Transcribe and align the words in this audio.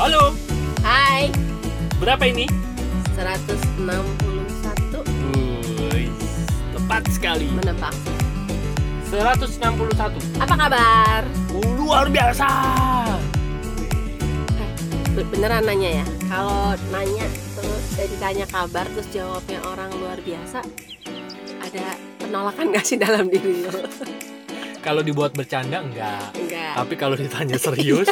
Halo, 0.00 0.32
Hai, 0.80 1.28
berapa 2.00 2.24
ini? 2.24 2.48
161 3.12 5.04
Wih, 5.92 6.08
tepat 6.72 7.02
sekali. 7.12 7.44
menebak. 7.52 7.92
161. 9.12 10.40
Apa 10.40 10.54
kabar? 10.56 11.20
Uh, 11.52 11.68
luar 11.76 12.08
biasa. 12.08 12.48
Be- 15.12 15.28
Beneran 15.28 15.68
nanya 15.68 16.00
ya? 16.00 16.06
Kalau 16.26 16.72
nanya 16.88 17.26
terus 17.52 17.84
eh, 17.98 18.08
ditanya 18.08 18.46
kabar 18.48 18.88
terus 18.88 19.10
jawabnya 19.12 19.60
orang 19.66 19.92
luar 20.00 20.16
biasa, 20.16 20.64
ada 21.60 21.86
penolakan 22.16 22.72
gak 22.72 22.88
sih 22.88 22.96
dalam 22.96 23.28
diri 23.28 23.68
lo? 23.68 23.84
Kalau 24.80 25.04
dibuat 25.04 25.36
bercanda 25.36 25.84
enggak. 25.84 26.32
Enggak. 26.32 26.72
Tapi 26.72 26.94
kalau 26.96 27.12
ditanya 27.12 27.60
serius, 27.68 28.08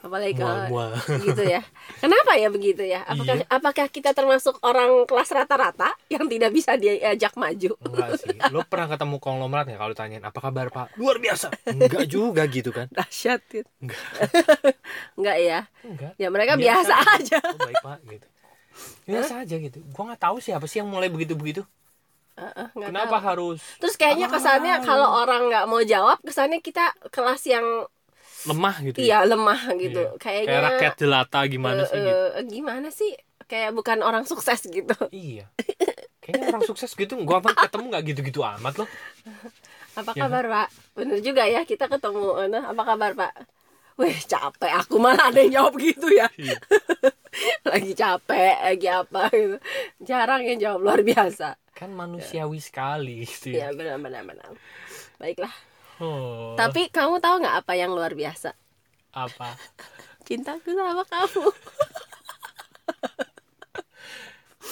Apalagi 0.00 0.34
mual, 0.34 0.42
kalau 0.42 0.62
mual. 0.68 0.90
gitu 1.20 1.42
ya. 1.42 1.60
Kenapa 1.96 2.32
ya 2.34 2.48
begitu 2.48 2.82
ya? 2.82 3.00
Apakah 3.02 3.34
Iya. 3.34 3.46
apakah 3.48 3.86
kita 3.86 4.10
termasuk 4.10 4.58
orang 4.60 5.04
kelas 5.04 5.30
rata-rata 5.30 5.90
yang 6.06 6.26
tidak 6.26 6.50
bisa 6.50 6.74
diajak 6.74 7.32
maju? 7.34 7.72
Enggak 7.80 8.08
sih. 8.18 8.34
Lo 8.50 8.62
pernah 8.62 8.88
ketemu 8.88 9.16
konglomerat 9.18 9.64
nggak 9.66 9.78
kalau 9.78 9.92
ditanyain 9.92 10.22
apa 10.22 10.38
kabar 10.38 10.66
pak? 10.68 10.86
Luar 10.94 11.16
biasa. 11.16 11.48
Enggak 11.66 12.04
juga 12.06 12.42
gitu 12.44 12.70
kan? 12.70 12.86
Dahsyat 12.88 13.40
gitu. 13.46 13.68
Enggak. 13.78 14.02
Enggak 15.18 15.36
ya? 15.38 15.60
Enggak. 15.82 16.12
Ya 16.16 16.28
mereka 16.28 16.54
biasa, 16.54 16.94
aja. 17.12 17.38
Oh, 17.40 17.58
baik 17.58 17.78
pak 17.78 17.98
gitu. 18.08 18.26
Biasa 19.04 19.32
aja 19.42 19.56
gitu. 19.56 19.78
Gua 19.90 20.02
nggak 20.08 20.22
tahu 20.22 20.36
siapa 20.38 20.64
sih 20.64 20.80
yang 20.80 20.88
mulai 20.88 21.06
begitu-begitu. 21.06 21.62
Heeh, 22.32 22.72
nggak 22.72 22.88
Kenapa 22.88 23.16
tahu. 23.18 23.26
harus 23.26 23.60
Terus 23.76 23.94
kayaknya 23.94 24.26
Ah. 24.26 24.32
kesannya 24.32 24.74
kalau 24.80 25.08
orang 25.18 25.52
nggak 25.52 25.66
mau 25.66 25.82
jawab, 25.82 26.16
kesannya 26.22 26.58
kita 26.58 26.80
kelas 27.08 27.44
yang 27.44 27.84
lemah 28.44 28.76
gitu? 28.82 28.96
ya? 28.98 29.04
iya 29.04 29.18
lemah 29.24 29.60
gitu. 29.76 30.02
Iya. 30.02 30.18
Kayaknya 30.18 30.46
Kayak 30.48 30.62
rakyat 30.66 30.94
jelata 30.98 31.40
gimana 31.46 31.82
eh, 31.82 31.86
sih 31.86 31.98
gitu? 31.98 32.10
eh, 32.10 32.44
gimana 32.46 32.88
sih? 32.90 33.12
Kayak 33.46 33.70
bukan 33.72 33.98
orang 34.00 34.24
sukses 34.24 34.60
gitu. 34.64 34.96
Iya. 35.12 35.46
Kayaknya 36.22 36.44
orang 36.54 36.64
sukses 36.64 36.90
gitu, 36.92 37.18
gua 37.22 37.42
apa 37.42 37.52
ketemu 37.66 37.84
nggak 37.90 38.04
gitu-gitu 38.14 38.40
amat 38.46 38.74
loh. 38.78 38.88
Apa 39.92 40.16
Ya. 40.16 40.24
kabar 40.24 40.44
Pak? 40.46 40.68
Bener 40.96 41.18
juga 41.20 41.44
ya 41.44 41.66
kita 41.66 41.84
ketemu. 41.84 42.48
Nah, 42.48 42.72
apa 42.72 42.82
kabar 42.86 43.12
Pak? 43.12 43.32
Wih 44.00 44.16
capek 44.24 44.72
aku 44.72 44.96
malah 44.96 45.28
ada 45.28 45.44
yang 45.44 45.52
jawab 45.60 45.76
gitu 45.76 46.08
ya. 46.08 46.24
Iya. 46.40 46.56
lagi 47.72 47.92
capek, 47.92 48.56
lagi 48.72 48.88
apa 48.88 49.20
gitu. 49.28 49.56
Jarang 50.00 50.40
yang 50.48 50.56
jawab 50.56 50.80
luar 50.80 51.00
biasa. 51.04 51.60
Kan 51.76 51.92
manusiawi 51.92 52.56
sekali 52.56 53.28
gitu 53.28 53.52
ya. 53.52 53.68
Ya 53.68 53.76
benar 53.76 54.00
benar 54.00 54.24
benar. 54.24 54.48
Baiklah. 55.20 55.52
Oh, 56.02 56.56
Tapi 56.58 56.90
kamu 56.90 57.22
tahu 57.22 57.34
nggak 57.42 57.56
apa 57.62 57.72
yang 57.78 57.90
luar 57.96 58.12
biasa? 58.18 58.50
apa? 59.12 59.48
Cintaku 60.26 60.70
sama 60.74 61.04
kamu. 61.06 61.44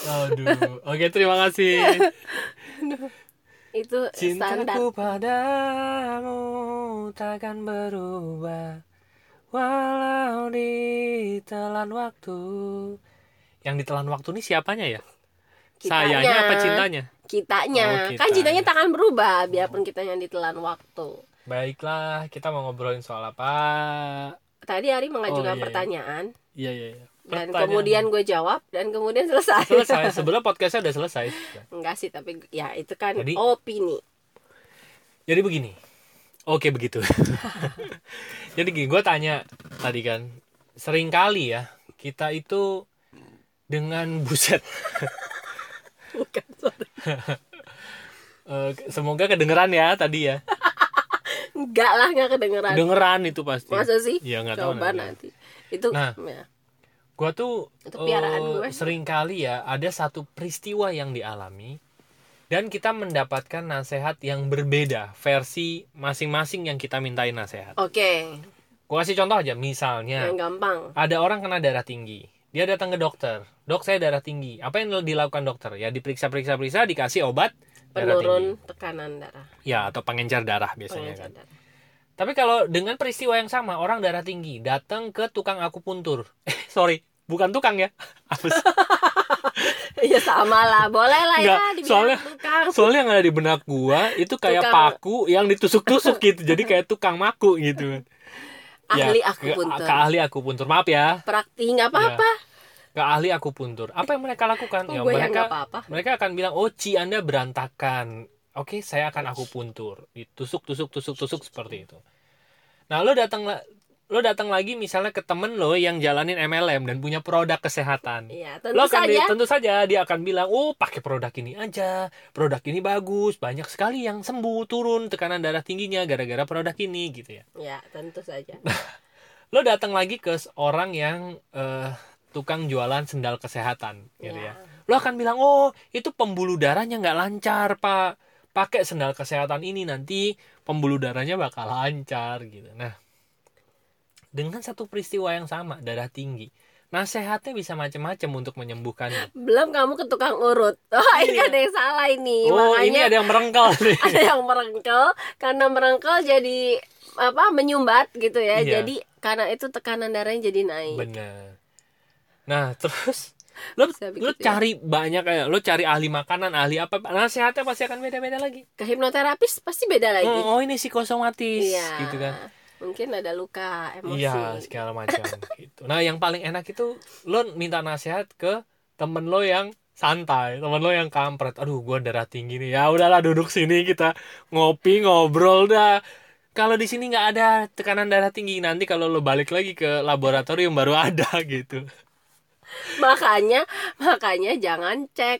Aduh. 0.01 0.81
Oke, 0.87 1.05
terima 1.13 1.35
kasih. 1.47 1.77
Itu 3.71 4.11
standar. 4.11 4.75
Cintaku 4.75 4.91
padamu 4.91 6.39
takkan 7.15 7.63
berubah 7.63 8.81
walau 9.51 10.47
ditelan 10.51 11.89
waktu. 11.91 12.39
Yang 13.65 13.75
ditelan 13.85 14.07
waktu 14.09 14.27
ini 14.33 14.41
siapanya 14.41 14.85
ya? 14.89 15.01
Kitanya. 15.81 16.17
Sayanya 16.19 16.37
apa 16.39 16.53
cintanya? 16.55 17.03
kitanya 17.23 17.83
Oh, 17.83 17.95
kan 17.95 18.09
kitanya. 18.27 18.33
cintanya 18.33 18.61
tak 18.61 18.75
akan 18.75 18.87
berubah 18.91 19.47
biarpun 19.47 19.81
kita 19.81 20.03
yang 20.03 20.17
ditelan 20.17 20.53
waktu 20.57 21.09
Baiklah, 21.41 22.27
kita 22.27 22.47
mau 22.47 22.67
ngobrolin 22.67 22.99
soal 22.99 23.23
apa? 23.25 23.55
tadi 24.61 24.87
Ari 24.87 25.07
mengajukan 25.07 25.41
Oh, 25.47 25.57
iya. 25.57 25.63
pertanyaan 25.63 26.23
Iya, 26.51 26.71
iya, 26.71 26.87
iya. 26.93 27.05
dan 27.23 27.49
kemudian 27.49 28.03
gue 28.07 28.21
jawab 28.21 28.59
dan 28.67 28.89
kemudian 28.89 29.25
selesai 29.25 29.63
selesai. 29.65 30.11
Sebenarnya 30.15 30.43
podcastnya 30.43 30.83
udah 30.83 30.93
selesai. 30.93 31.25
enggak 31.71 31.95
sih 31.95 32.09
tapi 32.09 32.43
ya 32.49 32.75
itu 32.75 32.93
kan 32.93 33.15
Jadi- 33.15 33.33
opini 33.33 33.97
Jadi 35.23 35.39
begini. 35.39 35.71
Oke 36.43 36.67
begitu. 36.69 36.99
Jadi 38.57 38.69
gini, 38.69 38.85
gue 38.85 39.01
tanya 39.01 39.45
tadi 39.77 40.01
kan, 40.01 40.27
sering 40.73 41.07
kali 41.07 41.53
ya 41.53 41.69
kita 41.95 42.33
itu 42.33 42.83
dengan 43.63 44.19
buset. 44.21 44.59
bukan 46.13 46.45
sorry. 46.55 46.87
Eh, 48.43 48.73
semoga 48.89 49.25
kedengeran 49.25 49.69
ya 49.69 49.93
tadi 49.93 50.27
ya. 50.27 50.41
enggak 51.53 51.91
lah 51.93 52.09
enggak 52.09 52.29
kedengeran 52.31 52.73
Kedengeran 52.73 53.19
itu 53.23 53.41
pasti. 53.41 53.69
masa 53.69 53.95
sih 53.97 54.17
Iya 54.19 54.41
nggak 54.41 54.57
tahu. 54.57 54.75
coba 54.75 54.91
nanti. 54.91 55.29
nanti 55.29 55.69
itu 55.69 55.87
Nah. 55.89 56.11
ya. 56.17 56.43
Gue 57.13 57.31
tuh 57.31 57.69
Itu 57.81 58.01
piaraan 58.01 58.41
eh, 58.41 58.51
gue. 58.57 58.67
sering 58.73 59.03
kali 59.03 59.45
ya 59.45 59.61
ada 59.61 59.87
satu 59.87 60.25
peristiwa 60.25 60.89
yang 60.89 61.13
dialami 61.13 61.77
dan 62.47 62.67
kita 62.67 62.91
mendapatkan 62.91 63.61
nasihat 63.61 64.17
yang 64.19 64.49
berbeda 64.49 65.13
versi 65.15 65.85
masing-masing 65.93 66.65
yang 66.65 66.75
kita 66.75 66.97
mintain 66.97 67.31
nasihat. 67.31 67.77
oke 67.77 68.11
Gue 68.83 68.97
kasih 68.97 69.15
contoh 69.15 69.37
aja, 69.37 69.53
misalnya. 69.53 70.27
yang 70.27 70.35
gampang 70.35 70.91
ada 70.91 71.15
orang 71.15 71.39
kena 71.39 71.61
darah 71.61 71.85
tinggi 71.85 72.25
dia 72.51 72.67
datang 72.67 72.91
ke 72.91 72.99
dokter. 72.99 73.47
Dok 73.63 73.81
saya 73.81 73.97
darah 73.97 74.19
tinggi. 74.19 74.59
Apa 74.59 74.83
yang 74.83 74.99
dilakukan 75.01 75.41
dokter? 75.41 75.71
Ya 75.75 75.87
diperiksa 75.87 76.27
periksa 76.27 76.55
periksa 76.55 76.83
dikasih 76.83 77.23
obat 77.23 77.55
penurun 77.91 78.59
tekanan 78.63 79.19
darah. 79.19 79.47
Ya 79.63 79.87
atau 79.87 79.99
pengencer 79.99 80.43
darah 80.43 80.71
biasanya 80.75 81.15
pengencer 81.15 81.27
kan. 81.27 81.33
darah. 81.37 81.59
tapi 82.11 82.37
kalau 82.37 82.69
dengan 82.69 82.93
peristiwa 82.95 83.33
yang 83.33 83.49
sama 83.49 83.81
orang 83.81 83.97
darah 83.97 84.21
tinggi 84.21 84.59
datang 84.59 85.09
ke 85.09 85.27
tukang 85.27 85.57
akupuntur. 85.57 86.27
Eh 86.45 86.55
sorry 86.67 87.01
bukan 87.25 87.49
tukang 87.49 87.79
ya. 87.79 87.87
Apa? 88.31 88.51
Iya 89.97 90.19
sama 90.29 90.59
lah, 90.61 90.85
boleh 90.87 91.23
lah 91.23 91.39
ya 91.39 91.55
Nggak, 91.55 91.71
dibilang 91.73 91.87
soalnya- 91.87 92.19
tukang. 92.21 92.65
soalnya 92.69 92.99
yang 92.99 93.11
ada 93.15 93.23
di 93.23 93.33
benak 93.33 93.59
gua 93.63 94.11
itu 94.15 94.35
kayak 94.35 94.63
Tukang- 94.63 94.75
paku 94.99 95.15
yang 95.27 95.45
ditusuk-tusuk 95.47 96.15
gitu. 96.19 96.41
Jadi 96.43 96.63
kayak 96.67 96.85
tukang 96.85 97.15
maku 97.15 97.55
gitu. 97.57 97.95
kan 97.95 98.03
Ahli 98.91 99.19
Ya, 99.23 99.31
akupuntur. 99.31 99.79
ke, 99.79 99.87
ke 99.87 99.93
ahli 99.95 100.17
akupuntur. 100.19 100.65
Maaf 100.67 100.87
ya. 100.91 101.05
Praktik 101.23 101.67
nggak 101.71 101.89
apa-apa. 101.89 102.29
ke 102.91 102.99
ahli 102.99 103.29
akupuntur. 103.31 103.87
Apa 103.95 104.19
yang 104.19 104.23
mereka 104.27 104.43
lakukan? 104.51 104.83
Oh, 104.91 104.95
ya 104.95 105.01
mereka 105.07 105.27
nggak 105.31 105.47
apa-apa. 105.47 105.79
mereka 105.87 106.09
akan 106.19 106.29
bilang 106.35 106.53
oh 106.53 106.67
ci 106.67 106.99
anda 106.99 107.23
berantakan. 107.23 108.27
Oke 108.51 108.83
saya 108.83 109.07
akan 109.15 109.31
akupuntur. 109.31 110.11
Ditusuk 110.11 110.67
tusuk 110.67 110.91
tusuk 110.91 111.15
tusuk 111.15 111.41
seperti 111.47 111.87
itu. 111.87 111.97
Nah 112.91 112.99
lo 112.99 113.15
datang 113.15 113.47
lo 114.11 114.19
datang 114.19 114.51
lagi 114.51 114.75
misalnya 114.75 115.15
ke 115.15 115.23
temen 115.23 115.55
lo 115.55 115.71
yang 115.71 116.03
jalanin 116.03 116.35
MLM 116.35 116.83
dan 116.83 116.99
punya 116.99 117.23
produk 117.23 117.55
kesehatan. 117.55 118.27
Lo 118.27 118.59
tentu 118.59 118.91
akan 118.91 119.07
di- 119.07 119.15
saja. 119.15 119.23
tentu 119.31 119.45
saja 119.47 119.73
dia 119.87 120.03
akan 120.03 120.19
bilang 120.21 120.51
oh 120.51 120.75
pakai 120.75 120.99
produk 120.99 121.31
ini 121.39 121.55
aja. 121.55 122.11
Produk 122.35 122.59
ini 122.67 122.83
bagus. 122.83 123.39
Banyak 123.39 123.71
sekali 123.71 124.03
yang 124.03 124.19
sembuh 124.19 124.67
turun 124.67 125.07
tekanan 125.07 125.39
darah 125.39 125.63
tingginya 125.63 126.03
gara-gara 126.03 126.43
produk 126.43 126.75
ini 126.75 127.07
gitu 127.15 127.39
ya. 127.39 127.43
Ya, 127.55 127.77
tentu 127.95 128.19
saja. 128.19 128.59
lo 129.55 129.63
datang 129.63 129.95
lagi 129.95 130.19
ke 130.19 130.35
orang 130.59 130.91
yang 130.91 131.39
eh, 131.55 131.89
tukang 132.31 132.67
jualan 132.67 133.07
sendal 133.07 133.35
kesehatan 133.35 134.07
gitu 134.19 134.35
ya 134.35 134.55
Ya. 134.55 134.63
lo 134.87 134.95
akan 134.95 135.19
bilang 135.19 135.35
oh 135.39 135.71
itu 135.91 136.11
pembuluh 136.11 136.59
darahnya 136.59 136.99
nggak 136.99 137.15
lancar 137.15 137.79
pak. 137.79 138.19
Pakai 138.51 138.83
sendal 138.83 139.15
kesehatan 139.15 139.63
ini 139.63 139.87
nanti 139.87 140.35
pembuluh 140.67 140.99
darahnya 140.99 141.39
bakal 141.39 141.71
lancar 141.71 142.43
gitu. 142.43 142.67
Nah 142.75 142.91
dengan 144.31 144.59
satu 144.59 144.87
peristiwa 144.87 145.31
yang 145.31 145.45
sama 145.45 145.77
darah 145.79 146.07
tinggi 146.07 146.49
nasehatnya 146.87 147.51
bisa 147.51 147.71
macam-macam 147.73 148.29
untuk 148.33 148.55
menyembuhkannya 148.55 149.31
Belum 149.31 149.71
kamu 149.71 149.95
ke 149.95 150.05
tukang 150.07 150.35
urut. 150.35 150.75
Oh, 150.91 151.15
ini 151.19 151.33
Iya. 151.33 151.47
ada 151.47 151.57
yang 151.57 151.71
salah 151.71 152.07
ini. 152.07 152.39
oh 152.47 152.75
Makanya 152.75 152.83
ini 152.83 152.99
ada 152.99 153.15
yang 153.15 153.27
merengkel 153.27 153.67
nih 153.87 153.97
ada 153.97 154.19
yang 154.25 154.41
merengkel 154.43 155.05
karena 155.37 155.65
merengkel 155.67 156.15
jadi 156.21 156.59
apa 157.15 157.43
menyumbat 157.49 158.11
gitu 158.13 158.39
ya. 158.39 158.59
Iya. 158.59 158.83
Jadi 158.83 158.99
karena 159.19 159.47
itu 159.47 159.67
tekanan 159.67 160.11
darahnya 160.11 160.43
jadi 160.43 160.61
naik. 160.63 160.97
bener 160.97 161.55
nah 162.43 162.73
terus 162.73 163.37
lo 163.77 163.85
lo 163.85 163.93
begitu 164.11 164.41
ya. 164.41 164.51
cari 164.51 164.75
banyak 164.75 165.21
kayak 165.21 165.45
lo 165.47 165.61
cari 165.61 165.85
ahli 165.85 166.09
makanan 166.09 166.51
ahli 166.51 166.75
apa 166.75 166.97
nasehatnya 166.99 167.61
pasti 167.61 167.85
akan 167.85 168.01
beda-beda 168.01 168.35
lagi 168.35 168.65
Ke 168.73 168.83
hipnoterapis 168.83 169.61
pasti 169.61 169.85
beda 169.85 170.11
lagi. 170.11 170.27
oh, 170.27 170.57
oh, 170.57 170.59
ini 170.59 170.75
psikosomatis 170.75 171.69
Iya. 171.69 171.87
gitu 172.01 172.17
kan 172.17 172.33
Mungkin 172.81 173.07
ada 173.19 173.31
luka 173.39 173.93
emosi. 173.99 174.17
Iya, 174.17 174.29
segala 174.65 174.91
macam 175.01 175.27
gitu. 175.61 175.79
Nah, 175.89 175.99
yang 176.07 176.17
paling 176.23 176.41
enak 176.47 176.63
itu 176.71 176.83
lo 177.29 177.37
minta 177.61 177.77
nasihat 177.89 178.25
ke 178.41 178.47
temen 178.99 179.23
lo 179.31 179.37
yang 179.53 179.67
santai, 180.01 180.47
temen 180.61 180.79
lo 180.85 180.89
yang 180.99 181.09
kampret. 181.15 181.53
Aduh, 181.61 181.77
gua 181.87 181.97
darah 182.05 182.25
tinggi 182.33 182.53
nih. 182.61 182.69
Ya 182.75 182.81
udahlah 182.93 183.19
duduk 183.25 183.47
sini 183.55 183.75
kita 183.89 184.03
ngopi, 184.53 184.89
ngobrol 185.03 185.59
dah. 185.71 186.01
Kalau 186.57 186.75
di 186.81 186.87
sini 186.91 187.03
nggak 187.11 187.25
ada 187.31 187.43
tekanan 187.77 188.07
darah 188.13 188.31
tinggi, 188.35 188.53
nanti 188.65 188.83
kalau 188.91 189.05
lo 189.13 189.19
balik 189.29 189.49
lagi 189.55 189.71
ke 189.81 189.87
laboratorium 190.09 190.73
baru 190.79 190.93
ada 191.07 191.25
gitu. 191.53 191.75
Makanya 193.01 193.59
makanya 193.99 194.51
jangan 194.65 194.97
cek 195.17 195.39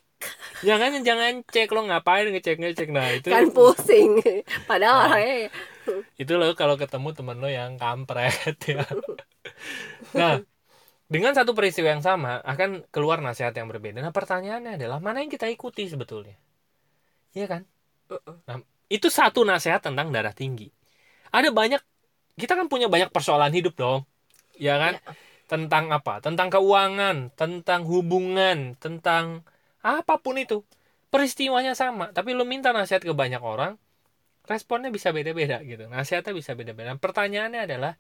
Jangan 0.67 0.91
jangan 1.07 1.33
cek 1.53 1.67
lo 1.75 1.79
ngapain 1.89 2.25
ngecek 2.31 2.55
ngecek. 2.61 2.87
Nah, 2.95 3.07
itu 3.17 3.29
kan 3.31 3.43
pusing. 3.55 4.19
Padahal 4.69 4.95
Nah. 4.97 5.09
orangnya 5.09 5.49
itu 6.21 6.31
lo 6.37 6.53
kalau 6.53 6.75
ketemu 6.77 7.09
temen 7.17 7.37
lo 7.41 7.49
yang 7.49 7.75
kampret 7.81 8.57
ya. 8.69 8.85
Nah 10.17 10.41
dengan 11.11 11.35
satu 11.35 11.51
peristiwa 11.51 11.91
yang 11.91 12.03
sama 12.03 12.39
akan 12.47 12.87
keluar 12.93 13.19
nasihat 13.19 13.51
yang 13.51 13.67
berbeda. 13.67 13.99
Nah 13.99 14.13
pertanyaannya 14.15 14.79
adalah 14.79 15.03
mana 15.03 15.19
yang 15.23 15.31
kita 15.31 15.47
ikuti 15.51 15.87
sebetulnya? 15.91 16.39
Iya 17.35 17.45
kan? 17.51 17.61
Nah, 18.47 18.57
itu 18.91 19.07
satu 19.07 19.43
nasihat 19.47 19.79
tentang 19.83 20.11
darah 20.11 20.35
tinggi. 20.35 20.67
Ada 21.31 21.51
banyak 21.51 21.81
kita 22.39 22.53
kan 22.59 22.67
punya 22.71 22.87
banyak 22.91 23.11
persoalan 23.11 23.51
hidup 23.55 23.75
dong 23.75 24.01
ya 24.59 24.77
kan? 24.77 24.93
Ya. 25.01 25.13
tentang 25.51 25.91
apa? 25.91 26.23
Tentang 26.23 26.47
keuangan 26.47 27.33
tentang 27.35 27.83
hubungan 27.87 28.77
tentang 28.79 29.43
apa 29.83 30.15
pun 30.21 30.39
itu. 30.39 30.63
Peristiwanya 31.11 31.75
sama 31.75 32.11
tapi 32.15 32.31
lu 32.37 32.47
minta 32.47 32.71
nasihat 32.71 33.03
ke 33.03 33.11
banyak 33.11 33.43
orang 33.43 33.75
responnya 34.51 34.91
bisa 34.91 35.15
beda-beda 35.15 35.63
gitu. 35.63 35.87
Nasihatnya 35.87 36.33
bisa 36.35 36.51
beda-beda. 36.59 36.91
Pertanyaannya 36.99 37.61
adalah 37.63 37.93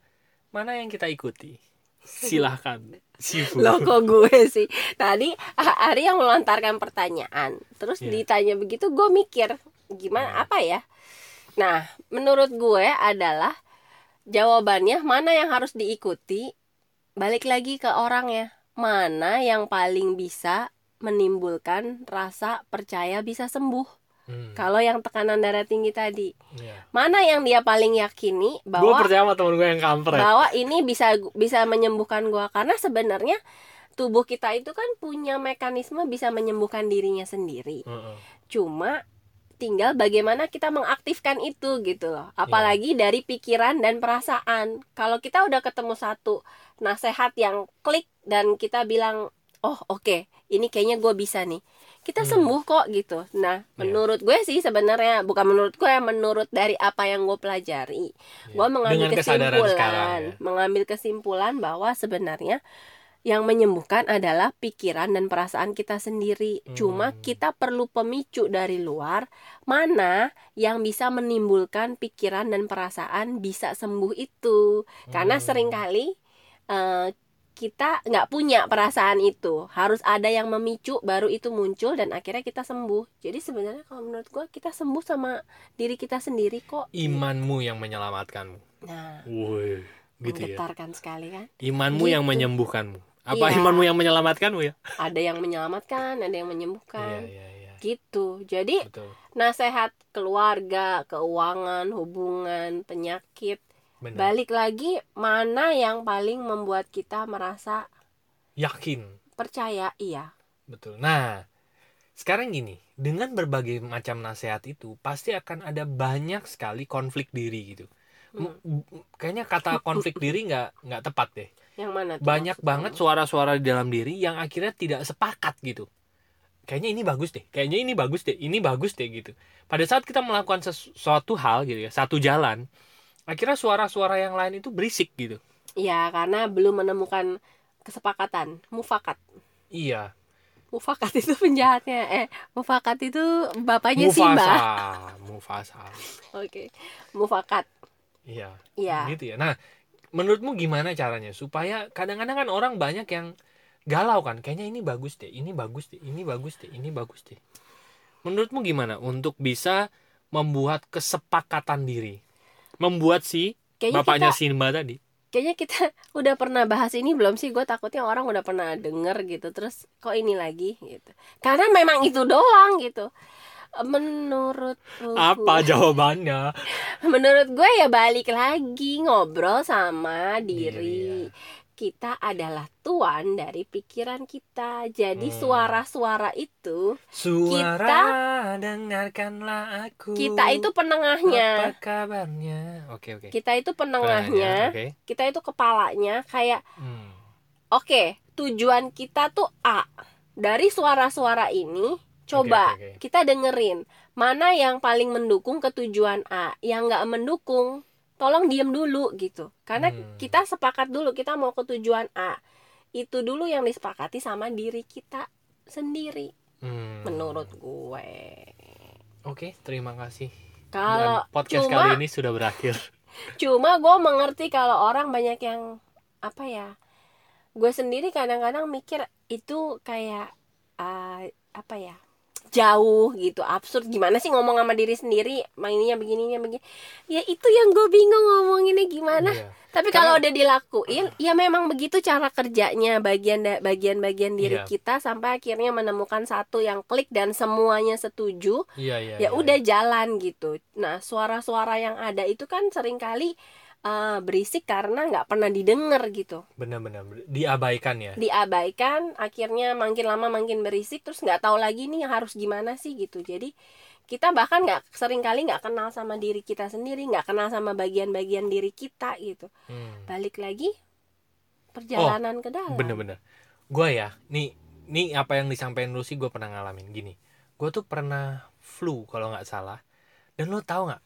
mana 0.51 0.75
yang 0.75 0.91
kita 0.91 1.07
ikuti? 1.07 1.55
Silahkan 2.01 2.81
Sifu 3.21 3.61
Loh 3.61 3.77
kok 3.79 4.01
gue 4.09 4.33
sih? 4.49 4.65
Tadi 4.97 5.31
Ari 5.55 6.03
yang 6.09 6.17
melontarkan 6.19 6.81
pertanyaan. 6.81 7.61
Terus 7.79 8.01
Iya. 8.01 8.11
ditanya 8.11 8.53
begitu 8.57 8.89
gue 8.91 9.07
mikir 9.13 9.55
Gimana 9.91 10.27
Nah. 10.27 10.43
apa 10.43 10.57
ya? 10.63 10.81
Nah 11.55 11.87
menurut 12.09 12.51
gue 12.51 12.87
adalah 12.89 13.53
Jawabannya 14.25 15.01
mana 15.01 15.33
yang 15.33 15.49
harus 15.49 15.73
diikuti? 15.73 16.53
Balik 17.17 17.43
lagi 17.49 17.81
ke 17.81 17.89
orangnya. 17.89 18.53
Mana 18.77 19.41
yang 19.41 19.65
paling 19.67 20.13
bisa 20.15 20.69
menimbulkan 21.01 22.05
rasa 22.05 22.61
percaya 22.69 23.25
bisa 23.25 23.49
sembuh 23.49 24.00
Hmm, 24.31 24.55
Kalau 24.55 24.79
yang 24.79 25.03
tekanan 25.03 25.43
darah 25.43 25.67
tinggi 25.67 25.91
tadi 25.91 26.31
iya. 26.55 26.87
Mana 26.95 27.19
yang 27.19 27.43
dia 27.43 27.59
paling 27.59 27.99
yakini 27.99 28.63
gue 28.63 28.71
bahwa 28.71 28.95
percaya 28.95 29.27
sama 29.27 29.35
temen 29.35 29.59
gue 29.59 29.67
yang 29.75 29.83
kampret 29.83 30.23
bahwa 30.23 30.47
ini 30.55 30.79
bisa 30.87 31.19
bisa 31.35 31.67
menyembuhkan 31.67 32.31
gua 32.31 32.47
karena 32.55 32.79
sebenarnya 32.79 33.35
tubuh 33.99 34.23
kita 34.23 34.55
itu 34.55 34.71
kan 34.71 34.87
punya 35.03 35.35
mekanisme 35.35 36.07
bisa 36.07 36.31
menyembuhkan 36.31 36.87
dirinya 36.87 37.27
sendiri. 37.27 37.83
Heeh. 37.83 38.15
Cuma 38.47 39.03
tinggal 39.61 39.93
bagaimana 39.93 40.49
kita 40.49 40.73
mengaktifkan 40.73 41.37
itu 41.43 41.85
gitu 41.85 42.09
loh. 42.09 42.33
Apalagi 42.33 42.97
dari 42.97 43.21
pikiran 43.21 43.77
dan 43.77 44.01
perasaan. 44.01 44.81
Kalau 44.97 45.21
kita 45.21 45.45
udah 45.45 45.61
ketemu 45.61 45.93
satu 45.93 46.41
nasehat 46.81 47.37
yang 47.37 47.69
klik 47.85 48.09
dan 48.25 48.57
kita 48.57 48.89
bilang, 48.89 49.29
"Oh, 49.61 49.77
oke, 49.85 50.25
ini 50.49 50.67
kayaknya 50.73 50.97
gue 50.97 51.13
bisa 51.13 51.45
nih." 51.45 51.61
Kita 52.01 52.25
Hmm. 52.25 52.31
sembuh 52.33 52.59
kok 52.63 52.85
gitu. 52.89 53.29
Nah, 53.37 53.61
Iya. 53.61 53.77
menurut 53.77 54.19
gue 54.19 54.37
sih 54.41 54.57
sebenarnya 54.57 55.21
bukan 55.21 55.45
menurut 55.45 55.77
gue, 55.77 55.93
menurut 56.01 56.49
dari 56.49 56.73
apa 56.75 57.05
yang 57.05 57.29
gue 57.29 57.37
pelajari, 57.37 58.09
Iya. 58.09 58.55
gue 58.57 58.67
mengambil 58.67 59.05
Dengan 59.05 59.17
kesimpulan 59.17 59.69
sekarang 59.69 60.09
ya. 60.19 60.33
mengambil 60.41 60.83
kesimpulan 60.83 61.53
bahwa 61.57 61.89
sebenarnya 61.93 62.57
yang 63.21 63.45
menyembuhkan 63.45 64.09
adalah 64.09 64.49
pikiran 64.57 65.13
dan 65.13 65.29
perasaan 65.29 65.77
kita 65.77 66.01
sendiri 66.01 66.65
cuma 66.73 67.13
Hmm. 67.13 67.21
kita 67.21 67.53
perlu 67.53 67.85
pemicu 67.85 68.49
dari 68.49 68.81
luar 68.81 69.29
mana 69.61 70.33
yang 70.57 70.81
bisa 70.81 71.13
menimbulkan 71.13 72.01
pikiran 72.01 72.49
dan 72.49 72.65
perasaan 72.65 73.37
bisa 73.37 73.77
sembuh 73.77 74.17
itu 74.17 74.89
karena 75.07 75.37
Hmm. 75.37 75.45
sering 75.45 75.69
kali 75.69 76.17
eh, 76.65 77.11
kita 77.51 78.01
nggak 78.03 78.27
punya 78.31 78.65
perasaan 78.65 79.21
itu. 79.21 79.67
Harus 79.71 80.01
ada 80.01 80.31
yang 80.31 80.49
memicu 80.49 80.97
baru 81.03 81.27
itu 81.29 81.51
muncul 81.53 81.93
dan 81.93 82.11
akhirnya 82.11 82.41
kita 82.41 82.63
sembuh. 82.63 83.05
Jadi 83.21 83.39
sebenarnya 83.39 83.83
kalau 83.85 84.07
menurut 84.07 84.27
gua 84.31 84.45
kita 84.49 84.71
sembuh 84.71 85.03
sama 85.03 85.41
diri 85.75 85.95
kita 85.95 86.17
sendiri 86.17 86.63
kok. 86.63 86.89
Imanmu 86.91 87.61
yang 87.61 87.77
menyelamatkanmu. 87.77 88.87
Nah 88.89 89.21
Woi, 89.29 89.85
gitu 90.19 90.41
ya. 90.41 90.55
menggetarkan 90.57 90.89
sekali 90.97 91.27
kan? 91.29 91.45
Imanmu 91.61 92.05
yang 92.09 92.23
Gitu. 92.25 92.31
menyembuhkanmu. 92.33 92.99
Apa 93.21 93.53
Iya. 93.53 93.61
imanmu 93.61 93.81
yang 93.85 93.93
menyelamatkanmu 93.93 94.59
ya? 94.65 94.73
Ada 94.97 95.19
yang 95.21 95.37
menyelamatkan 95.37 96.17
ada 96.17 96.33
yang 96.33 96.49
menyembuhkan. 96.49 97.29
Iya 97.29 97.45
iya 97.53 97.61
gitu. 97.81 98.45
Jadi 98.45 98.77
betul. 98.87 99.09
nasehat 99.33 99.91
keluarga 100.13 101.01
keuangan 101.09 101.89
hubungan 101.91 102.85
penyakit 102.85 103.57
benar 104.01 104.31
balik 104.31 104.49
lagi 104.59 104.91
mana 105.23 105.65
yang 105.83 105.97
paling 106.09 106.39
membuat 106.49 106.85
kita 106.95 107.19
merasa 107.33 107.75
yakin? 108.55 109.19
percaya? 109.35 109.91
Iya. 109.99 110.31
Betul. 110.69 110.95
Nah 111.01 111.43
sekarang 112.17 112.53
gini 112.53 112.77
dengan 112.99 113.31
berbagai 113.33 113.81
macam 113.83 114.21
nasihat 114.21 114.61
itu 114.69 114.99
pasti 115.05 115.31
akan 115.33 115.65
ada 115.69 115.83
banyak 115.87 116.43
sekali 116.45 116.83
konflik 116.85 117.27
diri 117.33 117.75
gitu. 117.75 117.85
M- 118.39 118.57
m- 118.65 118.85
kayaknya 119.19 119.45
kata 119.49 119.81
konflik 119.87 120.15
diri 120.23 120.47
nggak 120.49 120.67
nggak 120.87 121.01
tepat 121.07 121.29
deh. 121.37 121.49
Yang 121.79 121.91
mana 121.97 122.13
tuh 122.23 122.31
banyak 122.31 122.57
maksudnya? 122.63 122.69
banget 122.69 122.93
suara-suara 122.99 123.57
di 123.59 123.65
dalam 123.71 123.89
diri 123.93 124.13
yang 124.19 124.37
akhirnya 124.41 124.73
tidak 124.75 125.01
sepakat 125.09 125.55
gitu. 125.63 125.85
Kayaknya 126.67 126.89
ini 126.95 127.03
bagus 127.03 127.29
deh 127.35 127.45
kayaknya 127.53 127.77
ini 127.83 127.93
bagus 127.97 128.21
deh 128.27 128.37
ini 128.37 128.57
bagus 128.63 128.93
deh 128.99 129.07
gitu. 129.09 129.31
Pada 129.71 129.83
saat 129.89 130.03
kita 130.07 130.21
melakukan 130.23 130.61
sesuatu 130.65 131.33
hal 131.39 131.65
gitu 131.69 131.81
ya 131.87 131.91
satu 131.93 132.17
jalan 132.21 132.69
akhirnya 133.31 133.55
suara-suara 133.55 134.19
yang 134.19 134.35
lain 134.35 134.59
itu 134.59 134.67
berisik 134.67 135.15
gitu. 135.15 135.39
Ya 135.79 136.11
karena 136.11 136.51
belum 136.51 136.83
menemukan 136.83 137.39
kesepakatan. 137.87 138.59
Mufakat. 138.67 139.15
Iya. 139.71 140.11
Mufakat 140.67 141.15
itu 141.15 141.31
penjahatnya. 141.39 142.11
Eh 142.11 142.25
mufakat 142.51 142.99
itu 143.07 143.23
bapaknya 143.63 144.11
Mufasa 144.11 144.19
Simba 144.19 144.51
Mufasa. 145.23 145.83
Oke 146.35 146.67
mufakat. 147.15 147.63
Iya 148.27 148.51
ya 148.75 149.07
gitu 149.07 149.31
ya. 149.31 149.39
Nah 149.39 149.55
menurutmu 150.11 150.59
gimana 150.59 150.91
caranya 150.91 151.31
supaya 151.31 151.87
kadang-kadang 151.95 152.43
kan 152.43 152.49
orang 152.51 152.73
banyak 152.75 153.07
yang 153.07 153.39
galau 153.87 154.19
kan? 154.27 154.43
Kayaknya 154.43 154.67
ini 154.67 154.79
bagus 154.83 155.15
deh 155.15 155.31
ini 155.31 155.55
bagus 155.55 155.87
deh 155.87 156.03
ini 156.03 156.27
bagus 156.27 156.59
deh 156.59 156.67
ini 156.67 156.91
bagus 156.91 157.23
deh. 157.23 157.39
Menurutmu 158.27 158.59
gimana 158.61 158.99
untuk 158.99 159.39
bisa 159.39 159.87
membuat 160.31 160.87
kesepakatan 160.91 161.83
diri 161.87 162.23
membuat 162.81 163.21
si 163.21 163.53
kayaknya 163.77 164.01
bapaknya 164.01 164.29
kita 164.33 164.39
Simba 164.39 164.67
tadi. 164.73 164.95
Kayaknya 165.31 165.55
kita 165.55 165.81
udah 166.19 166.33
pernah 166.35 166.63
bahas 166.67 166.91
ini 166.97 167.15
belum 167.15 167.39
sih? 167.39 167.53
Gue 167.55 167.63
takutnya 167.63 168.03
orang 168.03 168.25
udah 168.27 168.43
pernah 168.43 168.73
denger 168.75 169.17
gitu. 169.29 169.47
Terus 169.55 169.87
kok 170.03 170.17
ini 170.17 170.33
lagi 170.35 170.75
gitu. 170.81 171.11
Karena 171.39 171.69
memang 171.71 172.03
itu 172.03 172.21
doang 172.27 172.81
gitu. 172.83 173.13
Menurut 173.87 174.75
apa 175.15 175.63
jawabannya? 175.63 176.51
Menurut 177.13 177.47
gue 177.55 177.69
ya 177.79 177.87
balik 177.87 178.27
lagi 178.27 178.99
ngobrol 178.99 179.63
sama 179.63 180.43
diri 180.43 180.75
Diri, 180.75 180.99
ya. 181.07 181.15
Kita 181.81 182.21
adalah 182.21 182.69
tuan 182.85 183.33
dari 183.33 183.65
pikiran 183.65 184.29
kita 184.29 184.85
jadi 184.93 185.17
Hmm. 185.17 185.33
suara-suara 185.33 186.29
itu 186.37 186.93
suara 187.09 188.53
dengarkanlah 188.61 189.89
aku 189.89 190.13
kita 190.13 190.53
itu 190.53 190.69
penengahnya 190.69 191.49
apa 191.57 191.69
kabarnya 191.81 192.85
oke 192.93 193.09
oke 193.17 193.27
kita 193.33 193.57
itu 193.57 193.73
penengahnya 193.73 194.69
oke 194.69 194.85
kita 195.09 195.23
itu 195.25 195.39
kepalanya 195.41 196.21
kayak 196.29 196.61
Hmm. 196.77 197.09
Oke, 197.71 198.19
tujuan 198.35 198.91
kita 198.91 199.31
tuh 199.31 199.47
A. 199.63 199.87
Dari 200.35 200.67
suara-suara 200.67 201.55
ini, 201.55 201.95
coba 202.27 202.75
oke, 202.75 202.83
oke. 202.83 202.99
kita 202.99 203.23
dengerin 203.23 203.87
mana 204.11 204.51
yang 204.51 204.83
paling 204.83 205.07
mendukung 205.07 205.63
ke 205.63 205.71
tujuan 205.71 206.19
A, 206.27 206.51
yang 206.59 206.91
nggak 206.91 207.07
mendukung, 207.07 207.87
tolong 208.21 208.45
diem 208.45 208.69
dulu 208.69 209.17
gitu. 209.17 209.49
Karena 209.65 209.89
Hmm. 209.89 210.21
kita 210.21 210.45
sepakat 210.45 210.93
dulu 210.93 211.09
kita 211.11 211.33
mau 211.33 211.57
ke 211.57 211.65
tujuan 211.65 212.05
A. 212.13 212.37
Itu 212.93 213.25
dulu 213.25 213.49
yang 213.49 213.65
disepakati 213.65 214.21
sama 214.21 214.53
diri 214.53 214.85
kita 214.85 215.25
sendiri, 215.65 216.29
Hmm. 216.61 217.01
menurut 217.01 217.49
gue. 217.57 218.09
Oke, 219.25 219.57
terima 219.65 219.97
kasih. 219.97 220.29
Kalau 220.69 221.25
Dan 221.25 221.33
podcast 221.33 221.65
cuma 221.65 221.89
kali 221.89 221.89
ini 221.97 222.07
sudah 222.07 222.29
berakhir. 222.29 222.77
cuma 223.41 223.75
gue 223.75 223.95
mengerti 223.97 224.47
kalau 224.47 224.87
orang 224.87 225.11
banyak 225.11 225.35
yang 225.41 225.83
apa 226.21 226.47
ya 226.47 226.67
gue 227.51 227.71
sendiri 227.73 228.07
kadang-kadang 228.07 228.71
mikir 228.71 229.03
itu 229.27 229.83
kayak 229.83 230.31
ah, 230.79 231.19
apa 231.51 231.75
ya 231.75 231.97
jauh 232.49 233.13
gitu 233.15 233.45
absurd 233.45 233.87
gimana 233.87 234.17
sih 234.17 234.27
ngomong 234.27 234.59
sama 234.59 234.73
diri 234.73 234.97
sendiri 234.97 235.45
mainnya 235.55 235.95
begininya 235.95 236.41
begini 236.41 236.63
ya 237.07 237.21
itu 237.23 237.47
yang 237.47 237.71
gue 237.71 237.87
bingung 237.87 238.25
ngomonginnya 238.27 238.85
gimana 238.91 239.31
Iya. 239.31 239.47
tapi 239.71 239.87
kalau 239.87 240.19
udah 240.19 240.31
dilakuin 240.35 241.07
ya 241.15 241.31
memang 241.31 241.71
begitu 241.71 242.03
cara 242.03 242.27
kerjanya 242.27 242.99
bagian 242.99 243.47
bagian-bagian 243.63 244.35
diri 244.35 244.59
Iya. 244.59 244.67
kita 244.67 244.99
sampai 244.99 245.39
akhirnya 245.39 245.71
menemukan 245.71 246.27
satu 246.27 246.59
yang 246.59 246.83
klik 246.83 247.07
dan 247.07 247.31
semuanya 247.31 247.95
setuju 247.95 248.67
Iya, 248.75 248.99
iya. 248.99 249.15
ya 249.15 249.19
iya, 249.21 249.29
udah 249.31 249.55
iya. 249.55 249.63
jalan 249.63 250.19
gitu. 250.19 250.59
Nah 250.75 250.99
suara-suara 250.99 251.79
yang 251.79 251.95
ada 251.95 252.27
itu 252.27 252.43
kan 252.51 252.67
sering 252.67 252.99
kali 252.99 253.39
eh, 253.81 254.17
berisik 254.21 254.63
karena 254.69 255.09
nggak 255.09 255.25
pernah 255.25 255.49
didengar 255.49 256.03
gitu, 256.13 256.45
Benar-benar 256.55 257.05
diabaikan 257.25 257.97
ya. 258.01 258.13
diabaikan, 258.15 259.17
akhirnya 259.17 259.73
makin 259.73 260.05
lama 260.05 260.27
makin 260.29 260.61
berisik, 260.61 261.01
terus 261.01 261.21
nggak 261.25 261.41
tahu 261.41 261.57
lagi 261.57 261.89
nih 261.89 262.05
harus 262.05 262.37
gimana 262.37 262.77
sih 262.77 262.93
gitu. 262.93 263.25
Jadi 263.25 263.53
kita 264.05 264.35
bahkan 264.35 264.61
nggak 264.67 264.91
sering 264.93 265.23
kali 265.25 265.47
nggak 265.47 265.65
kenal 265.65 265.89
sama 265.89 266.19
diri 266.21 266.45
kita 266.45 266.69
sendiri, 266.69 267.07
nggak 267.09 267.25
kenal 267.29 267.49
sama 267.49 267.73
bagian-bagian 267.73 268.47
diri 268.51 268.69
kita 268.69 269.17
gitu. 269.17 269.49
Hmm. 269.71 270.05
Balik 270.05 270.37
lagi 270.37 270.69
perjalanan 271.71 272.43
ke 272.43 272.51
dalam 272.51 272.75
bener-bener 272.75 273.17
gue 273.71 273.87
ya 273.95 274.11
nih 274.27 274.51
nih 274.91 275.15
apa 275.15 275.39
yang 275.39 275.47
disampaikan 275.47 275.95
Lucy 275.95 276.19
gue 276.19 276.27
pernah 276.27 276.51
ngalamin 276.51 276.91
gini 276.91 277.13
gue 277.55 277.69
tuh 277.71 277.87
pernah 277.87 278.51
flu 278.59 279.07
kalau 279.07 279.31
nggak 279.31 279.47
salah 279.47 279.79
dan 280.35 280.51
lo 280.51 280.59
tau 280.59 280.91
nggak 280.91 281.01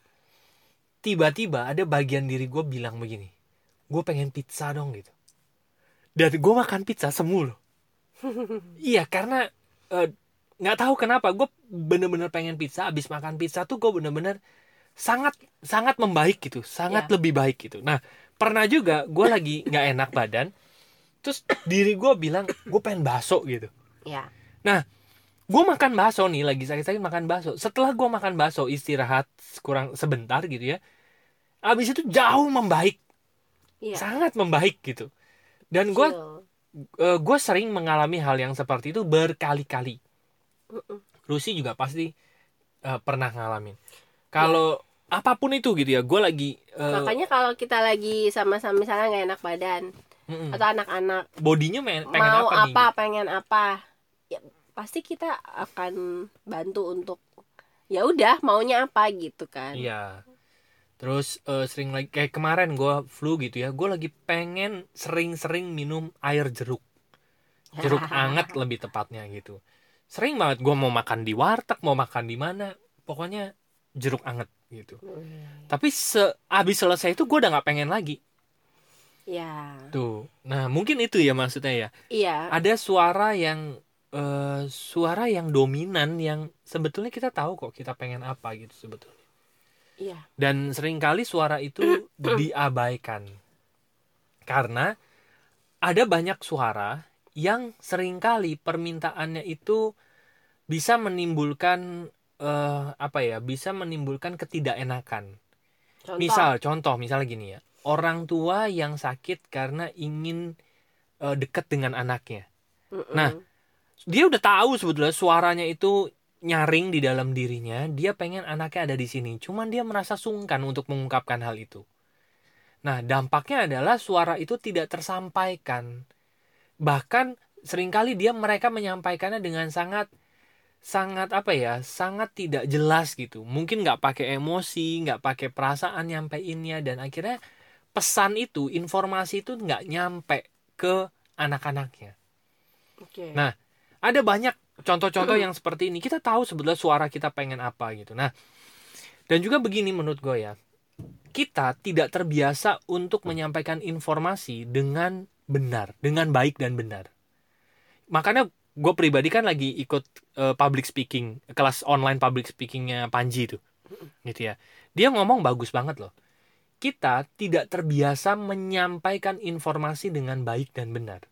tiba-tiba 1.06 1.60
ada 1.72 1.84
bagian 1.96 2.26
diri 2.32 2.46
gue 2.54 2.64
bilang 2.74 2.96
begini 3.04 3.28
gue 3.94 4.02
pengen 4.10 4.30
pizza 4.36 4.68
dong 4.78 4.90
gitu. 4.98 5.12
Dan 6.16 6.32
gue 6.40 6.54
makan 6.62 6.82
pizza 6.88 7.10
semu 7.12 7.40
loh. 7.52 7.58
Iya 8.80 9.04
karena 9.14 9.48
eh, 9.92 10.08
nggak 10.62 10.78
tahu 10.80 10.94
kenapa 10.96 11.28
gue 11.36 11.48
bener-bener 11.68 12.30
pengen 12.32 12.56
pizza 12.62 12.88
abis 12.90 13.12
makan 13.12 13.36
pizza 13.42 13.68
tuh 13.70 13.78
gue 13.82 13.92
bener-bener 14.00 14.40
sangat 14.96 15.36
sangat 15.64 15.96
membaik 16.04 16.38
gitu 16.46 16.62
sangat 16.64 17.06
Ya. 17.08 17.12
lebih 17.20 17.32
baik 17.36 17.58
gitu. 17.70 17.78
Nah 17.84 18.00
pernah 18.42 18.66
juga 18.68 19.06
gue 19.08 19.28
lagi 19.28 19.56
nggak 19.70 19.86
enak 19.96 20.10
badan 20.16 20.48
terus 21.24 21.44
diri 21.66 21.94
gue 21.98 22.12
bilang 22.20 22.46
gue 22.48 22.82
pengen 22.86 23.04
bakso 23.04 23.44
gitu. 23.48 23.68
Ya 24.66 24.86
gue 25.46 25.62
makan 25.62 25.92
bakso 25.94 26.26
nih 26.26 26.42
lagi 26.42 26.66
sakit-sakit 26.66 27.02
makan 27.02 27.26
bakso. 27.30 27.52
Setelah 27.60 27.94
gue 27.94 28.08
makan 28.10 28.34
bakso 28.40 28.66
istirahat 28.66 29.30
kurang 29.62 29.94
sebentar 29.94 30.42
gitu 30.50 30.74
ya 30.74 30.78
abis 31.66 31.98
itu 31.98 32.02
jauh 32.06 32.46
membaik. 32.48 33.02
Iya. 33.82 33.98
Sangat 33.98 34.38
membaik 34.38 34.80
gitu. 34.86 35.10
Dan 35.66 35.98
gue 35.98 36.08
Betul. 36.14 37.18
gue 37.26 37.38
sering 37.42 37.74
mengalami 37.74 38.22
hal 38.22 38.38
yang 38.38 38.54
seperti 38.54 38.94
itu 38.94 39.02
berkali-kali. 39.02 39.98
Mm-mm. 40.70 41.02
Lucy 41.26 41.58
juga 41.58 41.74
pasti 41.74 42.14
eh, 42.86 43.00
pernah 43.02 43.34
ngalamin. 43.34 43.74
Kalau 44.30 44.78
apa 45.06 45.38
pun 45.38 45.54
itu 45.54 45.78
gitu 45.78 45.86
ya 45.94 46.02
gue 46.02 46.18
lagi 46.18 46.58
eh, 46.58 46.94
makanya 46.98 47.30
kalau 47.30 47.54
kita 47.54 47.78
lagi 47.78 48.34
sama-sama 48.34 48.82
misalnya 48.82 49.06
nggak 49.14 49.26
enak 49.30 49.42
badan 49.46 49.84
mm-mm. 50.26 50.50
atau 50.50 50.66
anak-anak 50.74 51.30
bodinya 51.38 51.86
pengen 51.86 52.10
mau 52.10 52.50
apa, 52.50 52.66
apa, 52.66 52.84
nih 52.90 52.94
pengen 52.98 53.28
apa 53.30 53.66
ya 54.34 54.42
pasti 54.74 55.06
kita 55.06 55.30
akan 55.46 56.26
bantu 56.42 56.90
untuk 56.90 57.22
ya 57.86 58.02
udah 58.02 58.42
maunya 58.42 58.90
apa 58.90 59.06
gitu 59.14 59.46
kan. 59.46 59.78
Iya 59.78 60.26
terus 60.96 61.44
eh, 61.44 61.68
sering 61.68 61.92
lagi 61.92 62.08
kayak 62.08 62.32
kemarin 62.32 62.80
gue 62.80 63.04
flu 63.12 63.36
gitu 63.36 63.60
ya 63.60 63.76
gue 63.76 63.88
lagi 63.88 64.10
pengen 64.28 64.88
sering-sering 64.96 65.76
minum 65.76 66.12
air 66.24 66.48
jeruk. 66.52 66.84
Jeruk 67.76 68.08
anget 68.24 68.56
lebih 68.56 68.80
tepatnya 68.88 69.28
gitu. 69.28 69.60
Sering 70.08 70.40
banget 70.40 70.64
gue 70.64 70.76
mau 70.76 70.92
makan 70.92 71.28
di 71.28 71.36
warteg 71.36 71.80
mau 71.84 71.98
makan 71.98 72.24
di 72.30 72.38
mana 72.40 72.72
pokoknya 73.04 73.52
jeruk 73.92 74.24
anget 74.24 74.48
gitu. 74.72 74.96
Tapi 75.68 75.88
se 75.92 76.36
abis 76.48 76.78
selesai 76.80 77.16
itu 77.16 77.28
gue 77.28 77.38
udah 77.44 77.52
nggak 77.60 77.68
pengen 77.68 77.92
lagi. 77.92 78.24
Ya 79.28 79.76
tuh. 79.92 80.30
Nah 80.48 80.72
mungkin 80.72 81.02
itu 81.04 81.20
ya 81.20 81.36
maksudnya 81.36 81.74
ya. 81.74 81.90
Iya. 82.08 82.38
Ada 82.56 82.80
suara 82.80 83.36
yang 83.36 83.84
eh, 84.16 84.62
suara 84.72 85.28
yang 85.28 85.52
dominan 85.52 86.16
yang 86.24 86.48
sebetulnya 86.64 87.12
kita 87.12 87.36
tahu 87.36 87.60
kok 87.60 87.76
kita 87.76 87.92
pengen 88.00 88.24
apa 88.24 88.56
gitu 88.56 88.72
sebetulnya 88.72 89.25
iya. 90.00 90.20
Dan 90.36 90.72
sering 90.76 91.00
kali 91.00 91.24
suara 91.24 91.60
itu 91.60 92.10
diabaikan. 92.40 93.26
Karena 94.46 94.94
ada 95.82 96.04
banyak 96.06 96.40
suara 96.42 97.02
yang 97.36 97.76
sering 97.84 98.24
kali 98.24 98.56
permintaannya 98.56 99.44
itu 99.44 99.92
bisa 100.66 100.98
menimbulkan 100.98 102.10
eh, 102.42 102.86
apa 102.96 103.20
ya 103.22 103.38
bisa 103.44 103.76
menimbulkan 103.76 104.40
ketidakenakan. 104.40 105.36
Contoh. 106.06 106.22
Misal 106.22 106.62
contoh 106.62 106.96
misal 106.96 107.28
gini 107.28 107.58
ya. 107.58 107.60
Orang 107.86 108.26
tua 108.26 108.66
yang 108.66 108.98
sakit 108.98 109.52
karena 109.52 109.92
ingin 109.94 110.58
eh, 111.22 111.36
dekat 111.36 111.70
dengan 111.70 111.94
anaknya. 111.94 112.48
Mm-mm. 112.94 113.18
nah, 113.18 113.34
dia 114.06 114.24
udah 114.30 114.38
tahu 114.38 114.78
sebetulnya 114.78 115.12
suaranya 115.12 115.66
itu 115.66 116.08
nyaring 116.46 116.94
di 116.94 117.00
dalam 117.02 117.34
dirinya 117.34 117.90
dia 117.90 118.14
pengen 118.14 118.46
anaknya 118.46 118.94
ada 118.94 118.96
di 118.96 119.08
sini. 119.10 119.42
Cuman 119.42 119.68
dia 119.74 119.82
merasa 119.82 120.14
sungkan 120.16 120.62
untuk 120.62 120.86
mengungkapkan 120.88 121.42
hal 121.42 121.58
itu. 121.58 121.82
Nah 122.86 123.02
dampaknya 123.02 123.66
adalah 123.66 123.98
suara 123.98 124.38
itu 124.38 124.56
tidak 124.62 124.94
tersampaikan. 124.94 126.06
Bahkan 126.78 127.34
sering 127.66 127.90
kali 127.90 128.14
dia 128.14 128.30
mereka 128.30 128.70
menyampaikannya 128.70 129.42
dengan 129.42 129.74
sangat 129.74 130.06
sangat 130.86 131.34
apa 131.34 131.58
ya 131.58 131.82
sangat 131.82 132.30
tidak 132.38 132.70
jelas 132.70 133.18
gitu. 133.18 133.42
Mungkin 133.42 133.82
nggak 133.82 134.06
pakai 134.06 134.38
emosi 134.38 135.02
nggak 135.02 135.20
pakai 135.26 135.50
perasaan 135.50 136.06
nyampeinnya 136.06 136.86
dan 136.86 137.02
akhirnya 137.02 137.42
pesan 137.90 138.38
itu 138.38 138.70
informasi 138.70 139.42
itu 139.42 139.58
nggak 139.58 139.82
nyampe 139.90 140.46
ke 140.78 141.10
anak-anaknya. 141.40 142.14
Oke. 143.02 143.34
Nah, 143.34 143.56
ada 144.00 144.20
banyak 144.22 144.56
contoh-contoh 144.82 145.38
yang 145.40 145.56
seperti 145.56 145.88
ini. 145.88 146.04
Kita 146.04 146.20
tahu 146.20 146.44
sebetulnya 146.44 146.76
suara 146.76 147.08
kita 147.08 147.32
pengen 147.32 147.64
apa 147.64 147.96
gitu. 147.96 148.12
Nah, 148.18 148.34
dan 149.26 149.40
juga 149.40 149.62
begini 149.62 149.96
menurut 149.96 150.20
gue 150.20 150.38
ya. 150.44 150.54
Kita 151.36 151.76
tidak 151.80 152.16
terbiasa 152.16 152.80
untuk 152.88 153.28
menyampaikan 153.28 153.84
informasi 153.84 154.64
dengan 154.64 155.28
benar, 155.46 155.96
dengan 156.00 156.32
baik 156.32 156.56
dan 156.60 156.80
benar. 156.80 157.12
Makanya 158.08 158.48
gue 158.76 158.94
pribadi 158.96 159.28
kan 159.28 159.44
lagi 159.44 159.76
ikut 159.76 160.04
eh, 160.40 160.56
public 160.56 160.88
speaking, 160.88 161.44
kelas 161.52 161.84
online 161.84 162.20
public 162.20 162.48
speakingnya 162.48 163.12
Panji 163.12 163.52
itu. 163.52 163.58
Gitu 164.24 164.52
ya. 164.52 164.56
Dia 164.96 165.12
ngomong 165.12 165.44
bagus 165.44 165.76
banget 165.76 166.00
loh. 166.00 166.16
Kita 166.80 167.28
tidak 167.36 167.72
terbiasa 167.72 168.36
menyampaikan 168.40 169.40
informasi 169.40 170.12
dengan 170.12 170.44
baik 170.48 170.72
dan 170.76 170.92
benar. 170.96 171.24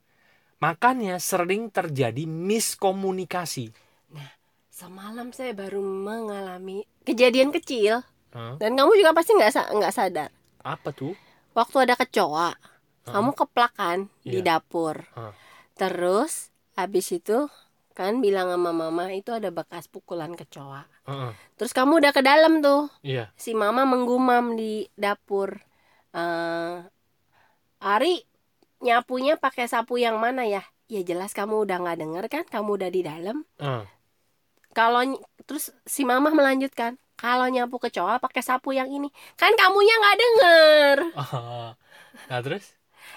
Makanya 0.64 1.20
sering 1.20 1.68
terjadi 1.68 2.24
miskomunikasi. 2.24 3.76
semalam 4.74 5.30
saya 5.30 5.54
baru 5.54 5.84
mengalami 5.84 6.82
kejadian 7.04 7.54
kecil 7.54 8.02
Hah? 8.34 8.58
dan 8.58 8.74
kamu 8.74 8.98
juga 8.98 9.14
pasti 9.14 9.32
nggak 9.32 9.70
nggak 9.70 9.94
sadar 9.94 10.30
Apa 10.60 10.90
tuh? 10.90 11.14
waktu 11.54 11.86
ada 11.86 11.94
kecoa 11.94 12.58
kamu 13.06 13.38
keplakan 13.38 14.10
di 14.26 14.42
Iya. 14.42 14.58
dapur 14.58 15.06
Hah. 15.14 15.30
terus 15.78 16.50
habis 16.74 17.06
itu 17.14 17.46
kan 17.94 18.18
bilang 18.18 18.50
sama 18.50 18.74
mama 18.74 19.14
itu 19.14 19.30
ada 19.30 19.54
bekas 19.54 19.86
pukulan 19.86 20.34
kecoa 20.34 20.90
Heeh. 21.06 21.32
terus 21.54 21.70
kamu 21.70 22.02
udah 22.02 22.12
ke 22.12 22.26
dalam 22.26 22.58
tuh 22.60 22.90
Iya. 23.06 23.30
si 23.38 23.54
mama 23.54 23.86
menggumam 23.86 24.58
di 24.58 24.90
dapur 24.98 25.62
eh 26.12 26.82
Ari 27.78 28.16
nyapunya 28.86 29.34
pakai 29.44 29.66
sapu 29.74 29.94
yang 30.06 30.18
mana 30.26 30.44
ya? 30.54 30.62
Ya 30.94 31.02
jelas 31.10 31.32
kamu 31.38 31.56
udah 31.66 31.78
nggak 31.84 31.98
denger 32.02 32.26
kan? 32.34 32.44
Kamu 32.54 32.70
udah 32.78 32.90
di 32.96 33.02
dalam. 33.10 33.38
Heeh. 33.60 33.88
kalau 34.74 35.02
terus 35.48 35.70
si 35.86 36.02
mama 36.08 36.30
melanjutkan 36.34 36.98
kalau 37.20 37.46
nyapu 37.54 37.78
kecoa 37.80 38.18
pakai 38.20 38.42
sapu 38.44 38.70
yang 38.76 38.90
ini. 38.90 39.08
Kan 39.40 39.54
kamunya 39.60 39.94
nggak 40.02 40.18
denger. 40.22 40.98
Nah 42.30 42.42
terus? 42.44 42.66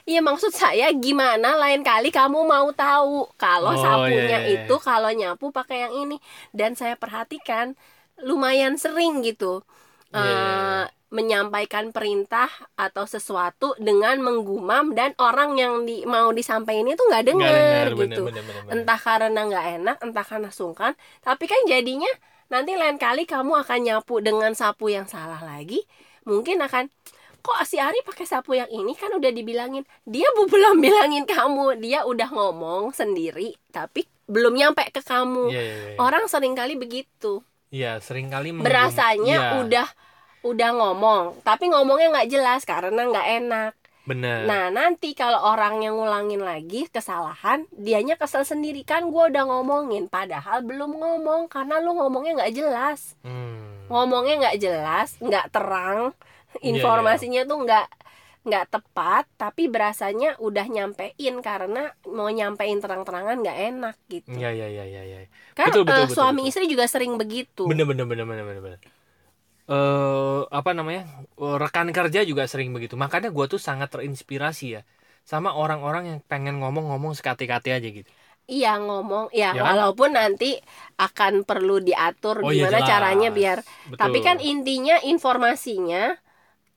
Iya 0.09 0.21
maksud 0.29 0.53
saya 0.55 0.87
gimana? 1.05 1.49
Lain 1.63 1.83
kali 1.83 2.09
kamu 2.15 2.39
mau 2.47 2.69
tahu 2.75 3.27
kalau 3.39 3.75
Oh, 3.75 3.83
sapunya 3.83 4.39
iya, 4.39 4.39
iya, 4.39 4.39
iya. 4.47 4.63
itu 4.67 4.75
kalau 4.79 5.11
nyapu 5.11 5.47
pakai 5.55 5.77
yang 5.89 5.95
ini. 6.07 6.17
Dan 6.55 6.75
saya 6.79 6.95
perhatikan 6.99 7.75
lumayan 8.23 8.75
sering 8.79 9.23
gitu. 9.27 9.63
Iya, 10.15 10.21
iya, 10.23 10.55
iya. 10.67 10.81
eh, 10.81 10.83
menyampaikan 11.07 11.95
perintah 11.95 12.51
atau 12.75 13.07
sesuatu 13.07 13.79
dengan 13.79 14.19
menggumam 14.19 14.91
dan 14.91 15.15
orang 15.23 15.55
yang 15.55 15.87
di, 15.87 16.03
mau 16.03 16.35
disampaikan 16.35 16.91
itu 16.91 16.99
nggak 16.99 17.25
dengar 17.31 17.87
gitu. 17.95 18.27
bener, 18.27 18.43
bener, 18.43 18.43
bener, 18.43 18.73
entah 18.75 18.99
karena 18.99 19.41
nggak 19.47 19.67
enak 19.81 19.97
entah 20.03 20.27
karena 20.27 20.51
sungkan 20.51 20.93
tapi 21.23 21.47
kan 21.47 21.63
jadinya 21.71 22.11
nanti 22.51 22.75
lain 22.75 22.99
kali 22.99 23.23
kamu 23.23 23.63
akan 23.63 23.81
nyapu 23.87 24.19
dengan 24.19 24.51
sapu 24.59 24.91
yang 24.91 25.07
salah 25.07 25.39
lagi 25.43 25.87
mungkin 26.27 26.59
akan 26.59 26.91
kok 27.47 27.63
si 27.63 27.79
Ari 27.79 28.03
pakai 28.03 28.27
sapu 28.27 28.59
yang 28.59 28.67
ini? 28.67 28.99
Kan 28.99 29.15
udah 29.15 29.31
dibilangin. 29.31 29.87
Dia 30.03 30.27
bu 30.35 30.51
belum 30.51 30.83
bilangin 30.83 31.23
kamu. 31.23 31.79
Dia 31.79 32.03
udah 32.03 32.27
ngomong 32.35 32.91
sendiri 32.91 33.55
tapi 33.71 34.03
belum 34.27 34.59
nyampe 34.59 34.83
ke 34.91 34.99
kamu. 34.99 35.55
Iya, 35.55 35.63
iya, 35.63 35.75
iya. 35.95 35.97
orang 36.03 36.27
sering 36.27 36.59
kali 36.59 36.75
begitu. 36.75 37.47
Iya, 37.71 38.03
sering 38.03 38.35
kali 38.35 38.51
menggum- 38.51 38.67
berasanya 38.67 39.37
Iya, 39.39 39.51
udah 39.63 39.87
udah 40.47 40.71
ngomong 40.73 41.25
tapi 41.43 41.67
ngomongnya 41.67 42.15
nggak 42.15 42.31
jelas 42.31 42.63
karena 42.63 43.03
nggak 43.03 43.29
enak 43.43 43.73
bener. 44.07 44.47
Nah 44.47 44.71
nanti 44.71 45.19
kalau 45.19 45.43
orang 45.43 45.83
yang 45.83 45.99
ngulangin 45.99 46.39
lagi 46.39 46.87
kesalahan 46.87 47.67
Dianya 47.75 48.15
kesel 48.15 48.47
sendiri 48.47 48.87
kan 48.87 49.11
gue 49.11 49.25
udah 49.35 49.43
ngomongin 49.51 50.07
Padahal 50.07 50.63
belum 50.63 50.95
ngomong 50.95 51.51
Karena 51.51 51.83
lu 51.83 51.99
ngomongnya 51.99 52.39
nggak 52.39 52.55
jelas 52.55 53.19
Hmm. 53.27 53.91
Ngomongnya 53.91 54.47
nggak 54.47 54.59
jelas 54.63 55.19
nggak 55.19 55.51
terang 55.51 56.15
Iya, 56.63 56.79
Informasinya 56.79 57.43
tuh 57.45 57.67
nggak 57.67 57.87
nggak 58.47 58.65
tepat 58.71 59.27
Tapi 59.35 59.67
berasanya 59.67 60.39
udah 60.39 60.67
nyampein 60.71 61.43
Karena 61.43 61.91
mau 62.07 62.31
nyampein 62.31 62.79
terang-terangan 62.79 63.43
nggak 63.43 63.59
enak 63.75 63.97
gitu 64.07 64.31
Iya, 64.31 64.55
iya, 64.55 64.67
iya, 64.71 64.85
iya, 64.87 65.03
iya. 65.03 65.19
Kan 65.59 65.75
Betul, 65.75 65.83
betul, 65.83 65.99
eh, 65.99 66.07
betul, 66.07 66.15
suami 66.15 66.47
betul. 66.47 66.51
istri 66.55 66.65
juga 66.71 66.87
sering 66.87 67.19
begitu 67.19 67.67
Bener, 67.67 67.83
bener, 67.83 68.07
bener, 68.07 68.23
bener, 68.23 68.47
bener, 68.47 68.63
bener. 68.63 68.81
Eh, 69.69 70.41
apa 70.59 70.71
namanya? 70.79 71.03
Eh, 71.43 71.57
rekan 71.63 71.89
kerja 71.97 72.21
juga 72.31 72.45
sering 72.53 72.71
begitu. 72.77 72.95
Makanya 73.03 73.29
gue 73.37 73.45
tuh 73.53 73.59
sangat 73.69 73.89
terinspirasi 73.95 74.65
ya 74.79 74.81
sama 75.27 75.51
orang-orang 75.63 76.03
yang 76.11 76.19
pengen 76.31 76.55
ngomong-ngomong 76.63 77.13
sekati-kati 77.19 77.69
aja 77.75 77.89
gitu 77.99 78.11
Iya 78.47 78.79
ngomong 78.79 79.35
ya, 79.35 79.59
Ya 79.59 79.63
kan? 79.67 79.75
walaupun 79.75 80.15
nanti 80.15 80.55
akan 81.03 81.43
perlu 81.43 81.83
diatur 81.83 82.47
Oh, 82.47 82.55
iya, 82.55 82.71
gimana 82.71 82.79
jelas. 82.79 82.91
caranya 82.91 83.29
biar 83.35 83.59
Betul. 83.91 83.99
tapi 83.99 84.19
kan 84.23 84.39
intinya 84.39 85.03
informasinya 85.03 86.15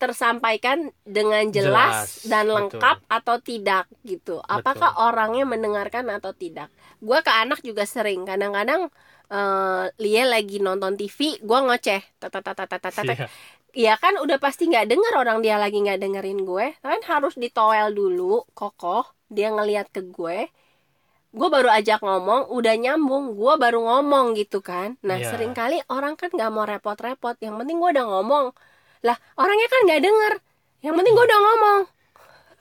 tersampaikan 0.01 0.91
dengan 1.05 1.43
jelas, 1.51 2.23
Jelas, 2.23 2.25
dan 2.31 2.45
betul. 2.47 2.55
lengkap 2.57 2.97
atau 3.17 3.35
tidak 3.43 3.85
gitu. 4.07 4.39
Apakah 4.47 4.91
orangnya 5.07 5.43
mendengarkan 5.45 6.05
atau 6.09 6.31
tidak? 6.33 6.69
Gua 7.03 7.19
ke 7.21 7.31
anak 7.31 7.59
juga 7.67 7.83
sering 7.83 8.23
kadang-kadang 8.29 8.87
eh 9.29 9.85
Lia 10.01 10.23
lagi 10.25 10.57
nonton 10.57 10.97
TV, 10.97 11.37
gua 11.45 11.61
ngoceh, 11.65 12.01
tatatatatatatata. 12.17 13.13
Iya. 13.13 13.27
Iya 13.69 13.93
kan 14.01 14.17
udah 14.17 14.41
pasti 14.41 14.65
nggak 14.65 14.89
denger 14.89 15.13
orang 15.13 15.45
dia 15.45 15.61
lagi 15.61 15.77
nggak 15.77 16.01
dengerin 16.01 16.41
gue. 16.41 16.73
Kan 16.81 17.05
harus 17.05 17.37
ditoel 17.37 17.93
dulu 17.93 18.41
kokoh. 18.57 19.05
Dia 19.29 19.53
ngeliat 19.53 19.93
ke 19.93 20.01
gue. 20.09 20.49
Gue 21.29 21.47
baru 21.53 21.69
ajak 21.69 22.01
ngomong 22.01 22.49
udah 22.49 22.73
nyambung. 22.73 23.37
Gue 23.37 23.53
baru 23.61 23.85
ngomong 23.85 24.33
gitu 24.33 24.65
kan. 24.65 24.97
Nah 25.05 25.21
Iya. 25.21 25.29
sering 25.29 25.53
kali 25.53 25.77
orang 25.85 26.17
kan 26.17 26.33
nggak 26.33 26.49
mau 26.49 26.65
repot-repot. 26.65 27.37
Yang 27.37 27.61
penting 27.61 27.77
gue 27.77 27.89
udah 27.93 28.05
ngomong. 28.09 28.45
Lah 29.05 29.17
orangnya 29.37 29.69
kan 29.69 29.81
nggak 29.85 30.01
denger. 30.01 30.33
Yang 30.81 30.93
penting 30.97 31.13
gue 31.13 31.25
udah 31.29 31.39
ngomong. 31.45 31.81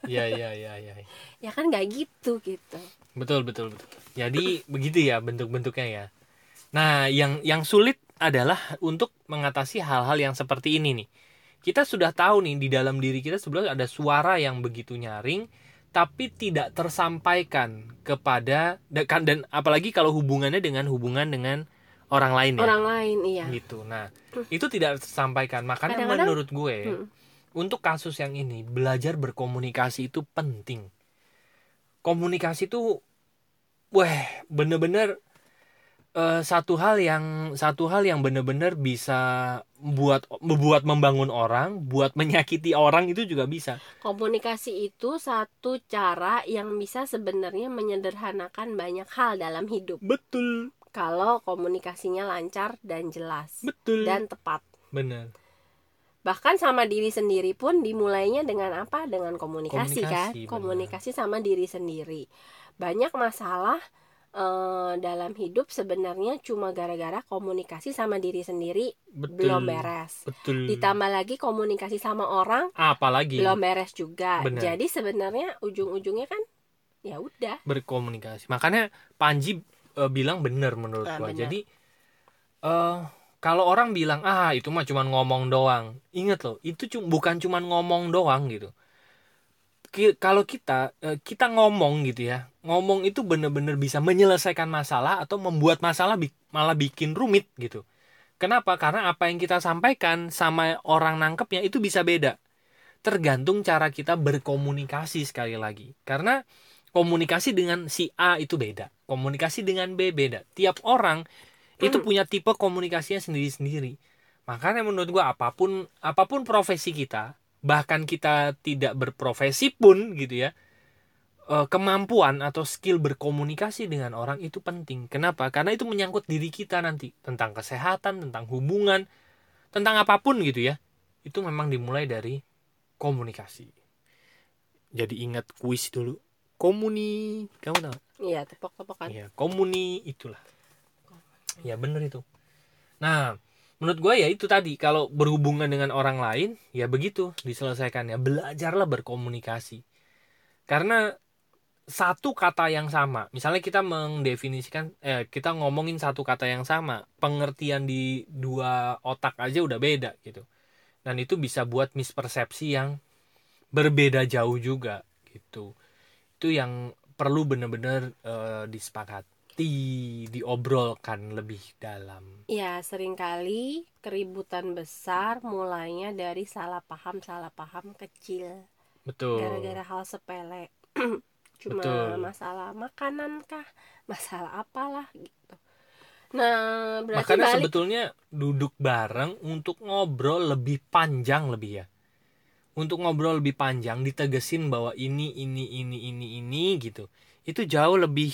Iya 0.05 0.23
iya 0.29 0.49
iya 0.53 0.73
iya. 0.77 0.93
Ya 1.41 1.49
kan 1.49 1.73
nggak 1.73 1.89
gitu 1.89 2.37
gitu. 2.45 2.77
Betul 3.17 3.41
betul 3.41 3.73
betul. 3.73 3.89
Jadi 4.13 4.61
begitu 4.69 5.01
ya 5.09 5.17
bentuk-bentuknya 5.25 5.87
ya 5.89 6.05
nah 6.69 7.09
yang 7.09 7.41
yang 7.41 7.65
sulit 7.65 7.97
adalah 8.19 8.59
untuk 8.79 9.15
mengatasi 9.25 9.79
hal-hal 9.79 10.17
yang 10.19 10.35
seperti 10.35 10.77
ini 10.77 11.03
nih. 11.03 11.07
Kita 11.59 11.83
sudah 11.83 12.11
tahu 12.11 12.43
nih 12.43 12.55
di 12.55 12.67
dalam 12.67 12.99
diri 12.99 13.19
kita 13.19 13.35
sebenarnya 13.35 13.75
ada 13.75 13.87
suara 13.87 14.39
yang 14.39 14.59
begitu 14.59 14.95
nyaring 14.95 15.47
tapi 15.89 16.29
tidak 16.29 16.77
tersampaikan 16.77 17.89
kepada 18.05 18.77
dan, 18.87 19.05
kan- 19.09 19.25
dan 19.25 19.41
apalagi 19.49 19.89
kalau 19.89 20.13
hubungannya 20.13 20.61
dengan 20.61 20.85
hubungan 20.85 21.25
dengan 21.27 21.65
orang 22.13 22.33
lain 22.37 22.53
ya. 22.55 22.61
Orang 22.61 22.83
lain 22.85 23.17
iya. 23.25 23.45
Gitu. 23.49 23.81
Nah 23.83 24.07
itu 24.47 24.65
tidak 24.69 25.01
tersampaikan. 25.01 25.65
Makanya 25.65 25.97
Kadang-kadang- 26.05 26.27
menurut 26.29 26.49
gue 26.49 26.77
Hmm. 26.85 27.05
untuk 27.57 27.81
kasus 27.81 28.19
yang 28.21 28.37
ini 28.37 28.61
belajar 28.61 29.17
berkomunikasi 29.17 30.13
itu 30.13 30.21
penting. 30.31 30.87
Komunikasi 31.99 32.69
itu 32.69 33.01
wah 33.89 34.15
bener-bener 34.47 35.17
eh, 36.19 36.41
satu 36.43 36.75
hal 36.75 36.99
yang 36.99 37.55
satu 37.55 37.87
hal 37.87 38.03
yang 38.03 38.19
bener-bener 38.19 38.75
bisa 38.75 39.19
buat 39.79 40.27
membuat 40.43 40.83
membangun 40.83 41.31
orang 41.31 41.87
buat 41.87 42.19
menyakiti 42.19 42.75
orang 42.75 43.07
itu 43.07 43.23
juga 43.23 43.47
bisa. 43.47 43.79
Komunikasi 44.03 44.91
itu 44.91 45.15
satu 45.15 45.79
cara 45.87 46.43
yang 46.43 46.75
bisa 46.75 47.07
sebenarnya 47.07 47.71
menyederhanakan 47.71 48.75
banyak 48.75 49.07
hal 49.15 49.39
dalam 49.39 49.71
hidup. 49.71 50.03
Betul. 50.03 50.75
Kalau 50.91 51.39
komunikasinya 51.45 52.27
lancar 52.27 52.75
dan 52.83 53.07
jelas 53.13 53.63
betul. 53.63 54.03
dan 54.03 54.27
tepat. 54.27 54.59
Bener. 54.91 55.31
Bahkan 56.19 56.59
sama 56.59 56.83
diri 56.83 57.13
sendiri 57.13 57.55
pun 57.55 57.79
dimulainya 57.79 58.43
dengan 58.43 58.75
apa? 58.75 59.07
Dengan 59.07 59.39
komunikasi, 59.39 60.03
kan? 60.03 60.35
Komunikasi, 60.35 60.39
benar. 60.43 60.51
komunikasi 60.51 61.09
sama 61.15 61.39
diri 61.39 61.63
sendiri. 61.63 62.27
Banyak 62.75 63.15
masalah 63.15 63.79
eh, 64.35 64.93
dalam 65.01 65.31
hidup 65.35 65.67
sebenarnya 65.73 66.37
cuma 66.47 66.71
gara-gara 66.73 67.19
komunikasi 67.25 67.89
sama 67.93 68.17
diri 68.21 68.41
sendiri 68.45 68.93
betul 69.09 69.35
belum 69.37 69.61
beres 69.69 70.13
betul 70.25 70.57
ditambah 70.69 71.09
lagi 71.09 71.35
komunikasi 71.37 71.97
sama 72.01 72.25
orang 72.29 72.69
apalagi 72.73 73.37
belum 73.39 73.57
beres 73.61 73.91
juga 73.93 74.45
Benar. 74.45 74.63
jadi 74.65 74.85
sebenarnya 74.89 75.47
ujung-ujungnya 75.65 76.27
kan 76.29 76.41
ya 77.05 77.17
udah 77.21 77.59
berkomunikasi. 77.69 78.43
Makanya 78.53 78.81
Panji 79.19 79.49
eh, 79.99 80.09
bilang 80.17 80.37
benar 80.45 80.73
menurut 80.79 81.09
Ah, 81.09 81.17
gua. 81.19 81.29
Jadi 81.31 81.57
eh 82.65 82.95
kalau 83.43 83.63
orang 83.71 83.89
bilang 83.97 84.21
ah 84.27 84.49
itu 84.57 84.67
mah 84.75 84.83
cuman 84.89 85.05
ngomong 85.13 85.43
doang. 85.53 85.85
Ingat 86.19 86.39
loh, 86.45 86.55
itu 86.69 86.83
cu- 86.91 87.07
bukan 87.13 87.35
cuman 87.43 87.63
ngomong 87.69 88.03
doang 88.15 88.41
gitu. 88.53 88.67
Ki- 89.89 90.13
kalau 90.21 90.43
kita 90.45 90.93
eh, 91.01 91.17
kita 91.17 91.45
ngomong 91.55 92.05
gitu 92.09 92.21
ya. 92.31 92.37
Ngomong 92.67 92.99
itu 93.09 93.25
bener-bener 93.25 93.73
bisa 93.79 93.97
menyelesaikan 94.03 94.69
masalah 94.69 95.17
atau 95.23 95.37
membuat 95.41 95.81
masalah 95.81 96.15
bi- 96.21 96.33
malah 96.53 96.75
bikin 96.77 97.17
rumit 97.17 97.49
gitu. 97.57 97.81
Kenapa? 98.41 98.75
Karena 98.81 99.09
apa 99.11 99.29
yang 99.29 99.37
kita 99.43 99.57
sampaikan 99.63 100.33
sama 100.33 100.77
orang 100.85 101.15
nangkepnya 101.21 101.61
itu 101.65 101.77
bisa 101.79 102.01
beda. 102.03 102.37
Tergantung 103.05 103.63
cara 103.63 103.87
kita 103.93 104.13
berkomunikasi 104.19 105.23
sekali 105.29 105.55
lagi. 105.59 105.95
Karena 106.07 106.43
komunikasi 106.95 107.49
dengan 107.55 107.87
si 107.91 108.09
A 108.19 108.37
itu 108.41 108.55
beda. 108.59 108.91
Komunikasi 109.09 109.61
dengan 109.67 109.95
B 109.99 110.11
beda. 110.15 110.43
Tiap 110.57 110.83
orang 110.85 111.23
itu 111.79 111.97
punya 112.03 112.23
tipe 112.27 112.51
komunikasinya 112.55 113.21
sendiri-sendiri. 113.23 113.95
Makanya 114.49 114.81
menurut 114.87 115.09
gua 115.13 115.31
apa 115.33 115.53
pun 115.55 115.85
apa 116.03 116.23
pun 116.29 116.41
profesi 116.47 116.91
kita, 116.95 117.37
bahkan 117.63 118.07
kita 118.07 118.55
tidak 118.65 118.93
berprofesi 118.95 119.73
pun 119.75 120.15
gitu 120.17 120.47
ya. 120.47 120.51
eh, 121.49 121.65
kemampuan 121.73 122.45
atau 122.45 122.63
skill 122.63 123.01
berkomunikasi 123.01 123.89
dengan 123.89 124.13
orang 124.13 124.39
itu 124.43 124.61
penting. 124.61 125.09
Kenapa? 125.09 125.49
Karena 125.49 125.73
itu 125.75 125.83
menyangkut 125.89 126.29
diri 126.29 126.49
kita 126.53 126.77
nanti 126.85 127.11
tentang 127.25 127.51
kesehatan, 127.57 128.21
tentang 128.23 128.45
hubungan, 128.53 129.09
tentang 129.73 129.95
apa 130.01 130.21
pun 130.21 130.39
gitu 130.45 130.61
ya. 130.69 130.75
Itu 131.25 131.41
memang 131.45 131.67
dimulai 131.73 132.05
dari 132.09 132.41
komunikasi. 133.01 133.67
Jadi 134.89 135.15
ingat 135.25 135.53
kuis 135.57 135.89
dulu. 135.93 136.17
Komuni, 136.59 137.47
kamu 137.63 137.79
tahu? 137.87 137.97
iya 138.19 138.43
tepok-tepokan 138.43 139.07
Iya, 139.07 139.25
komuni 139.31 140.03
itulah. 140.03 140.39
Ya 141.63 141.75
bener 141.79 142.03
itu. 142.03 142.19
Nah, 142.99 143.39
menurut 143.79 143.99
gue 144.03 144.13
ya 144.23 144.27
itu 144.27 144.45
tadi 144.45 144.75
kalau 144.75 145.07
berhubungan 145.07 145.67
dengan 145.71 145.89
orang 145.95 146.19
lain 146.19 146.49
ya 146.75 146.85
begitu 146.91 147.31
diselesaikannya. 147.47 148.19
Belajarlah 148.19 148.87
berkomunikasi. 148.87 149.83
Karena 150.69 151.15
satu 151.89 152.37
kata 152.37 152.69
yang 152.69 152.85
sama, 152.93 153.25
misalnya 153.33 153.61
kita 153.65 153.81
mendefinisikan 153.81 154.93
eh 155.01 155.25
kita 155.25 155.57
ngomongin 155.57 155.97
satu 155.97 156.21
kata 156.21 156.45
yang 156.45 156.61
sama, 156.61 157.01
pengertian 157.17 157.89
di 157.89 158.29
dua 158.29 159.01
otak 159.01 159.33
aja 159.41 159.59
udah 159.65 159.79
beda 159.81 160.13
gitu. 160.21 160.45
Dan 161.01 161.17
itu 161.17 161.39
bisa 161.39 161.65
buat 161.65 161.89
mispersepsi 161.97 162.77
yang 162.77 163.01
berbeda 163.73 164.25
jauh 164.29 164.57
juga 164.61 165.01
gitu. 165.31 165.73
Itu 166.37 166.47
yang 166.53 166.93
perlu 167.17 167.41
benar-benar 167.49 168.13
eh, 168.23 168.63
disepakati, 168.69 169.38
diobrolkan 170.33 171.21
lebih 171.37 171.63
dalam. 171.79 172.25
Ya, 172.49 172.81
sering 172.89 173.13
kali 173.23 173.85
keributan 174.03 174.73
besar 174.77 175.33
mulainya 175.45 176.09
dari 176.21 176.43
salah 176.55 176.81
paham 176.89 177.17
salah 177.29 177.51
paham 177.59 177.87
kecil 178.01 178.49
Betul. 179.05 179.39
gara-gara 179.39 179.83
hal 179.91 180.03
sepele. 180.11 180.63
Cuma 181.61 181.83
Betul. 181.83 182.17
masalah 182.27 182.69
makanan 182.83 183.31
kah, 183.51 183.67
masalah 184.11 184.51
apalah 184.63 185.07
gitu. 185.13 185.55
Nah, 186.37 187.01
berarti 187.07 187.33
Makanya 187.33 187.45
balik 187.45 187.53
sebetulnya 187.57 188.01
duduk 188.29 188.73
bareng 188.77 189.31
untuk 189.41 189.81
ngobrol 189.81 190.41
lebih 190.53 190.77
panjang 190.93 191.49
lebih 191.53 191.71
ya. 191.81 191.85
Untuk 192.81 192.97
ngobrol 193.03 193.41
lebih 193.41 193.55
panjang 193.57 193.99
ditegesin 194.07 194.69
bahwa 194.73 194.91
ini 194.95 195.33
ini 195.35 195.65
ini 195.81 195.97
ini 196.09 196.27
ini 196.39 196.65
gitu. 196.79 197.09
Itu 197.43 197.65
jauh 197.65 197.97
lebih 197.99 198.31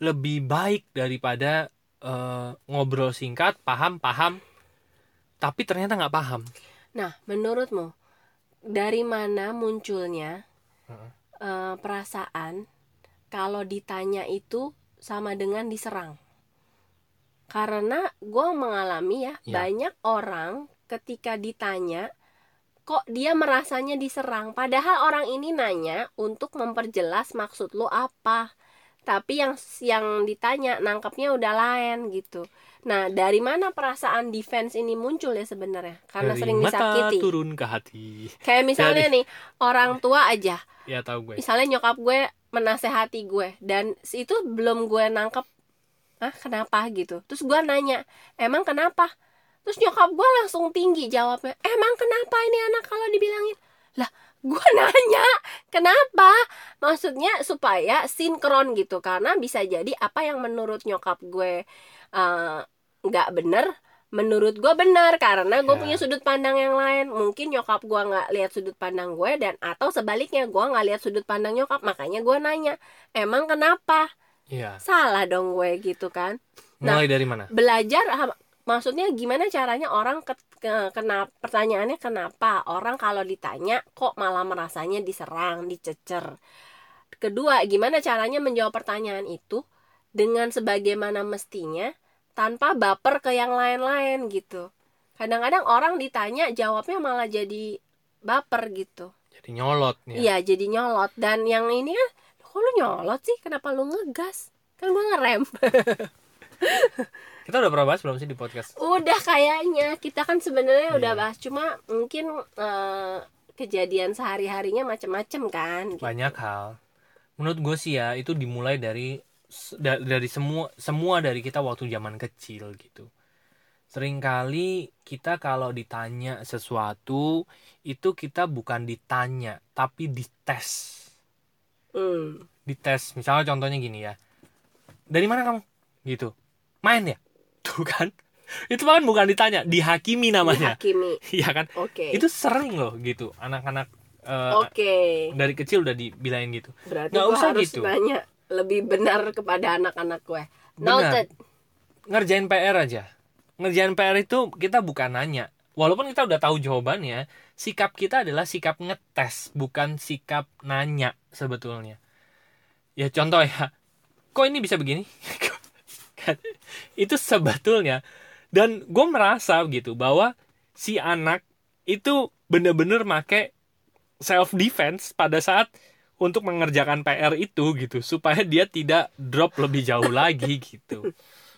lebih 0.00 0.36
baik 0.44 0.82
daripada 0.96 1.68
eh, 2.02 2.50
ngobrol 2.70 3.12
singkat, 3.12 3.54
paham 3.68 4.00
paham 4.00 4.40
tapi 5.40 5.64
ternyata 5.64 5.96
nggak 5.96 6.14
paham. 6.14 6.42
Nah, 6.98 7.12
menurutmu 7.28 7.86
dari 8.60 9.02
mana 9.06 9.46
munculnya 9.56 10.44
Heeh. 10.88 11.10
eh, 11.40 11.74
perasaan 11.82 12.54
kalau 13.34 13.62
ditanya 13.64 14.24
itu 14.28 14.62
sama 15.00 15.32
dengan 15.38 15.66
diserang? 15.72 16.18
Karena 17.50 18.06
gue 18.22 18.48
mengalami 18.54 19.26
ya, 19.26 19.34
Ya. 19.42 19.66
banyak 19.66 19.94
orang 20.06 20.52
ketika 20.86 21.34
ditanya 21.34 22.10
kok 22.88 23.06
dia 23.06 23.32
merasanya 23.38 23.94
diserang, 23.94 24.50
padahal 24.58 25.06
orang 25.06 25.26
ini 25.30 25.54
nanya 25.54 26.10
untuk 26.18 26.50
memperjelas 26.58 27.34
maksud 27.38 27.70
lo 27.78 27.86
apa. 27.86 28.50
Tapi 29.00 29.40
yang 29.40 29.52
yang 29.80 30.04
ditanya 30.24 30.78
nangkepnya 30.78 31.32
udah 31.34 31.52
lain 31.52 32.12
gitu. 32.12 32.44
Nah, 32.80 33.12
dari 33.12 33.44
mana 33.44 33.76
perasaan 33.76 34.32
defense 34.32 34.72
ini 34.72 34.96
muncul 34.96 35.36
ya 35.36 35.44
sebenarnya? 35.44 36.00
Karena 36.08 36.32
Dari 36.32 36.40
sering 36.40 36.58
mata 36.64 36.78
disakiti. 36.80 37.16
turun 37.20 37.52
ke 37.52 37.64
hati. 37.68 38.08
Kayak 38.40 38.64
misalnya 38.64 39.04
nih, 39.12 39.24
orang 39.60 40.00
tua 40.00 40.32
aja, 40.32 40.56
Ya 40.88 41.04
tahu 41.04 41.32
gue. 41.32 41.34
misalnya 41.36 41.76
nyokap 41.76 41.96
gue 42.00 42.18
menasehati 42.50 43.20
gue 43.28 43.54
dan 43.60 43.92
itu 44.10 44.32
belum 44.42 44.88
gue 44.88 45.04
nangkep, 45.12 45.44
ah 46.24 46.34
kenapa 46.40 46.88
gitu. 46.90 47.20
Terus 47.28 47.44
gue 47.44 47.58
nanya, 47.60 48.08
emang 48.40 48.64
kenapa? 48.64 49.12
Terus 49.60 49.76
nyokap 49.76 50.08
gue 50.16 50.28
langsung 50.40 50.72
tinggi 50.72 51.12
jawabnya, 51.12 51.52
emang 51.60 51.92
kenapa 52.00 52.36
ini 52.48 52.58
anak 52.72 52.84
kalau 52.88 53.06
dibilangin? 53.12 53.56
Lah, 54.00 54.08
gue 54.40 54.66
nanya 54.78 55.24
kenapa 55.68 56.30
maksudnya 56.80 57.44
supaya 57.44 58.04
sinkron 58.08 58.72
gitu 58.78 58.98
karena 59.04 59.36
bisa 59.36 59.60
jadi 59.64 59.92
apa 60.00 60.24
yang 60.28 60.38
menurut 60.40 60.80
nyokap 60.88 61.20
gue 61.22 61.64
eh, 62.14 62.58
nggak 63.00 63.28
bener 63.36 63.66
menurut 64.10 64.58
gue 64.58 64.72
benar 64.74 65.14
karena 65.22 65.62
gue 65.62 65.76
Ya. 65.76 65.80
punya 65.82 65.96
sudut 66.00 66.18
pandang 66.26 66.58
yang 66.58 66.74
lain 66.74 67.06
mungkin 67.14 67.54
nyokap 67.54 67.80
gue 67.86 68.00
nggak 68.10 68.26
lihat 68.34 68.50
sudut 68.50 68.74
pandang 68.74 69.14
gue 69.14 69.30
dan 69.38 69.54
atau 69.62 69.94
sebaliknya 69.94 70.50
gue 70.50 70.64
nggak 70.66 70.84
lihat 70.88 71.00
sudut 71.04 71.22
pandang 71.22 71.54
nyokap 71.54 71.80
makanya 71.86 72.18
gue 72.26 72.36
nanya 72.42 72.74
emang 73.14 73.46
kenapa 73.46 74.10
Iya. 74.50 74.82
salah 74.82 75.30
dong 75.30 75.54
gue 75.54 75.78
gitu 75.78 76.10
kan 76.10 76.42
Nah, 76.82 76.96
Mulai 76.96 77.06
dari 77.12 77.26
mana? 77.28 77.44
belajar 77.52 78.02
maksudnya 78.70 79.06
gimana 79.20 79.44
caranya 79.56 79.88
orang 79.98 80.18
ke, 80.28 80.34
ke- 80.62 80.90
kena 80.96 81.16
pertanyaannya 81.42 81.98
kenapa 82.06 82.52
orang 82.76 82.96
kalau 83.04 83.22
ditanya 83.32 83.76
kok 83.98 84.14
malah 84.22 84.44
merasanya 84.50 84.98
diserang 85.08 85.58
dicecer? 85.72 86.24
Kedua 87.22 87.54
gimana 87.72 87.96
caranya 88.08 88.38
menjawab 88.46 88.72
pertanyaan 88.78 89.26
itu 89.28 89.58
dengan 90.18 90.48
sebagaimana 90.56 91.20
mestinya 91.32 91.88
tanpa 92.38 92.72
baper 92.82 93.14
ke 93.24 93.30
yang 93.40 93.52
lain-lain 93.60 94.30
gitu. 94.36 94.62
Kadang-kadang 95.18 95.64
orang 95.68 95.94
ditanya 96.02 96.44
jawabnya 96.54 96.98
malah 97.06 97.28
jadi 97.28 97.76
baper 98.24 98.62
gitu. 98.72 99.06
Jadi 99.34 99.48
nyolot 99.58 99.96
nih. 100.08 100.16
iya 100.24 100.36
jadi 100.40 100.64
nyolot. 100.70 101.12
Dan 101.18 101.44
yang 101.44 101.66
ini 101.68 101.92
kan 101.92 102.08
kok 102.40 102.58
lu 102.64 102.70
nyolot 102.80 103.20
sih? 103.20 103.36
Kenapa 103.44 103.68
lu 103.76 103.84
ngegas? 103.84 104.48
Kan 104.80 104.96
gue 104.96 105.04
ngerem 105.12 105.42
Kita 107.50 107.66
udah 107.66 107.72
pernah 107.74 107.88
bahas 107.90 108.00
belum 108.06 108.22
sih 108.22 108.30
di 108.30 108.38
podcast? 108.38 108.78
Udah 108.78 109.18
kayaknya 109.18 109.98
kita 109.98 110.22
kan 110.22 110.38
sebenarnya 110.38 110.94
udah 110.94 111.12
Iya. 111.12 111.18
bahas 111.18 111.36
cuma 111.42 111.82
mungkin 111.90 112.30
eh, 112.54 113.18
kejadian 113.58 114.14
sehari-harinya 114.14 114.86
macam-macam 114.86 115.42
kan. 115.50 115.84
gitu. 115.90 115.98
Banyak 115.98 116.30
hal. 116.38 116.78
Menurut 117.42 117.58
gue 117.58 117.74
sih 117.74 117.98
ya 117.98 118.14
itu 118.14 118.38
dimulai 118.38 118.78
dari 118.78 119.18
da- 119.82 119.98
dari 119.98 120.30
semua 120.30 120.70
semua 120.78 121.18
dari 121.18 121.42
kita 121.42 121.58
waktu 121.58 121.90
zaman 121.90 122.22
kecil 122.22 122.70
gitu. 122.78 123.10
Seringkali 123.90 125.02
kita 125.02 125.42
kalau 125.42 125.74
ditanya 125.74 126.46
sesuatu 126.46 127.42
itu 127.82 128.08
kita 128.14 128.46
bukan 128.46 128.86
ditanya 128.86 129.58
tapi 129.74 130.06
dites. 130.06 131.02
Hmm. 131.90 132.46
Dites. 132.62 133.18
Misalnya 133.18 133.50
contohnya 133.50 133.82
gini 133.82 134.06
ya. 134.06 134.14
Dari 135.10 135.26
mana 135.26 135.42
kamu? 135.42 135.60
Gitu. 136.06 136.30
Main 136.86 137.10
ya? 137.10 137.18
Tuh 137.62 137.84
kan. 137.86 138.08
Itu 138.72 138.82
kan 138.86 139.02
bukan 139.06 139.30
ditanya, 139.30 139.62
dihakimi 139.62 140.34
namanya. 140.34 140.74
Dihakimi. 140.74 141.12
Iya 141.38 141.48
kan? 141.54 141.66
Oke. 141.78 142.10
Itu 142.10 142.26
sering 142.26 142.74
loh 142.74 142.98
gitu. 142.98 143.30
Anak-anak 143.38 143.86
eh, 144.26 144.52
Oke. 144.58 144.94
dari 145.34 145.54
kecil 145.54 145.86
udah 145.86 145.94
dibilangin 145.94 146.50
gitu. 146.58 146.70
Berarti 146.86 147.14
nggak 147.14 147.28
usah 147.30 147.48
harus 147.54 147.70
gitu. 147.70 147.80
nanya 147.86 148.26
lebih 148.50 148.90
benar 148.90 149.30
kepada 149.30 149.78
anak-anak 149.78 150.20
gue. 150.26 150.42
Benar. 150.76 150.90
Noted. 150.98 151.26
Ngerjain 152.10 152.46
PR 152.50 152.76
aja. 152.76 153.02
Ngerjain 153.60 153.94
PR 153.94 154.16
itu 154.18 154.50
kita 154.58 154.82
bukan 154.82 155.14
nanya. 155.14 155.54
Walaupun 155.78 156.10
kita 156.10 156.26
udah 156.26 156.42
tahu 156.42 156.58
jawabannya, 156.58 157.30
sikap 157.54 157.94
kita 157.94 158.26
adalah 158.26 158.42
sikap 158.42 158.82
ngetes, 158.82 159.54
bukan 159.54 159.96
sikap 160.02 160.50
nanya 160.66 161.14
sebetulnya. 161.30 162.02
Ya 162.98 163.06
contoh 163.08 163.40
ya, 163.40 163.70
kok 164.34 164.44
ini 164.50 164.58
bisa 164.58 164.74
begini? 164.74 165.06
Kan, 166.20 166.36
itu 167.08 167.16
sebetulnya 167.16 168.04
dan 168.50 168.82
gue 168.84 169.06
merasa 169.08 169.62
gitu 169.70 169.94
bahwa 169.94 170.34
si 170.74 170.98
anak 170.98 171.46
itu 171.86 172.28
bener-bener 172.50 173.06
make 173.06 173.54
self 174.20 174.52
defense 174.52 175.14
pada 175.16 175.40
saat 175.40 175.70
untuk 176.20 176.44
mengerjakan 176.44 177.00
PR 177.00 177.32
itu 177.38 177.72
gitu 177.78 178.04
supaya 178.04 178.44
dia 178.44 178.68
tidak 178.68 179.08
drop 179.16 179.56
lebih 179.56 179.80
jauh 179.86 180.12
lagi 180.12 180.60
gitu. 180.76 181.08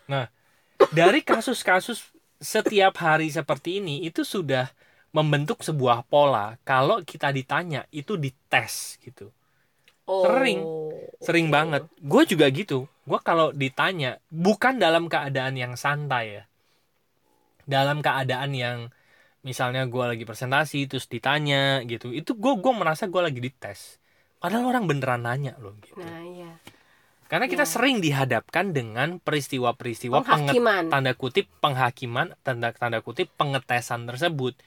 Nah, 0.06 0.30
dari 0.92 1.26
kasus-kasus 1.26 2.14
setiap 2.38 2.94
hari 3.02 3.30
seperti 3.30 3.82
ini 3.82 4.06
itu 4.06 4.22
sudah 4.22 4.70
membentuk 5.10 5.60
sebuah 5.66 6.06
pola. 6.06 6.56
Kalau 6.62 7.02
kita 7.02 7.34
ditanya 7.34 7.84
itu 7.90 8.14
dites 8.16 8.96
gitu. 9.02 9.34
Oh. 10.04 10.26
Sering. 10.26 10.60
Sering 11.22 11.46
oke. 11.48 11.54
banget. 11.54 11.82
Gue 11.98 12.22
juga 12.26 12.46
gitu. 12.50 12.90
Gue 13.02 13.18
kalau 13.20 13.50
ditanya 13.50 14.18
bukan 14.28 14.78
dalam 14.78 15.06
keadaan 15.06 15.54
yang 15.54 15.74
santai 15.74 16.40
ya. 16.40 16.44
Dalam 17.62 18.02
keadaan 18.02 18.50
yang 18.52 18.78
misalnya 19.42 19.86
gue 19.86 20.04
lagi 20.06 20.24
presentasi 20.26 20.86
terus 20.86 21.06
ditanya 21.06 21.82
gitu. 21.86 22.10
Itu 22.10 22.34
gue 22.34 22.52
gue 22.58 22.72
merasa 22.74 23.06
gue 23.06 23.22
lagi 23.22 23.38
dites. 23.38 23.98
Padahal 24.42 24.74
orang 24.74 24.90
beneran 24.90 25.22
nanya 25.22 25.54
loh 25.62 25.74
gitu. 25.78 25.98
Nah, 26.02 26.22
iya. 26.26 26.52
Karena 27.30 27.48
kita 27.48 27.64
Ya. 27.64 27.70
sering 27.70 28.02
dihadapkan 28.02 28.76
dengan 28.76 29.16
peristiwa-peristiwa 29.16 30.20
Penghakiman. 30.20 30.92
tanda 30.92 31.16
kutip 31.16 31.48
penghakiman 31.64 32.36
tanda 32.44 32.74
tanda 32.76 33.00
kutip 33.00 33.30
pengetesan 33.38 34.04
tersebut. 34.04 34.58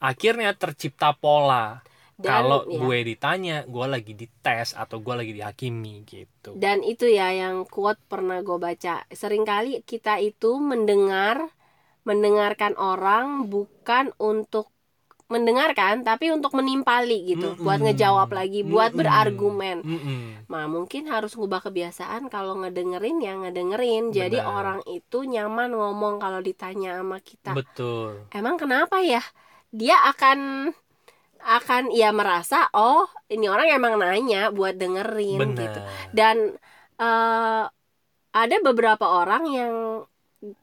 Akhirnya 0.00 0.54
tercipta 0.54 1.12
pola. 1.12 1.82
Dan, 2.14 2.30
Kalau 2.30 2.60
ya. 2.70 2.78
gue 2.78 2.98
ditanya, 3.10 3.66
gue 3.66 3.86
lagi 3.90 4.12
dites 4.14 4.68
atau 4.78 4.96
gue 5.02 5.14
lagi 5.18 5.32
dihakimi 5.34 6.06
gitu. 6.06 6.54
Dan 6.54 6.86
itu 6.86 7.10
ya 7.10 7.34
yang 7.34 7.66
quote 7.66 7.98
pernah 8.06 8.38
gue 8.46 8.58
baca. 8.58 9.02
Seringkali 9.10 9.82
kita 9.82 10.22
itu 10.22 10.56
mendengar, 10.62 11.50
mendengarkan 12.06 12.78
orang 12.78 13.50
bukan 13.50 14.14
untuk 14.22 14.70
mendengarkan, 15.26 16.04
tapi 16.04 16.30
untuk 16.30 16.52
menimpali 16.54 17.34
gitu, 17.34 17.56
Mm-mm. 17.56 17.64
buat 17.64 17.80
ngejawab 17.82 18.30
lagi, 18.30 18.60
buat 18.62 18.92
Mm-mm. 18.92 19.00
berargumen. 19.02 19.76
Mm-mm. 19.82 20.22
Nah 20.52 20.64
mungkin 20.68 21.08
harus 21.10 21.34
ngubah 21.34 21.64
kebiasaan 21.66 22.28
kalau 22.28 22.60
ngedengerin 22.60 23.18
ya 23.24 23.32
ngedengerin. 23.42 24.12
Jadi 24.12 24.38
Benar. 24.38 24.54
orang 24.54 24.80
itu 24.86 25.24
nyaman 25.24 25.72
ngomong 25.74 26.20
kalau 26.22 26.38
ditanya 26.44 27.00
sama 27.00 27.18
kita. 27.24 27.56
Betul. 27.56 28.28
Emang 28.30 28.60
kenapa 28.60 29.00
ya? 29.00 29.24
Dia 29.74 29.96
akan 30.12 30.70
akan 31.44 31.92
ia 31.92 32.08
merasa 32.10 32.56
oh 32.72 33.04
ini 33.28 33.46
orang 33.52 33.68
emang 33.76 33.94
nanya 34.00 34.48
buat 34.48 34.74
dengerin 34.80 35.40
Benar. 35.40 35.60
gitu 35.60 35.80
dan 36.16 36.36
eh, 36.98 37.62
ada 38.34 38.56
beberapa 38.66 39.06
orang 39.20 39.42
yang 39.48 39.74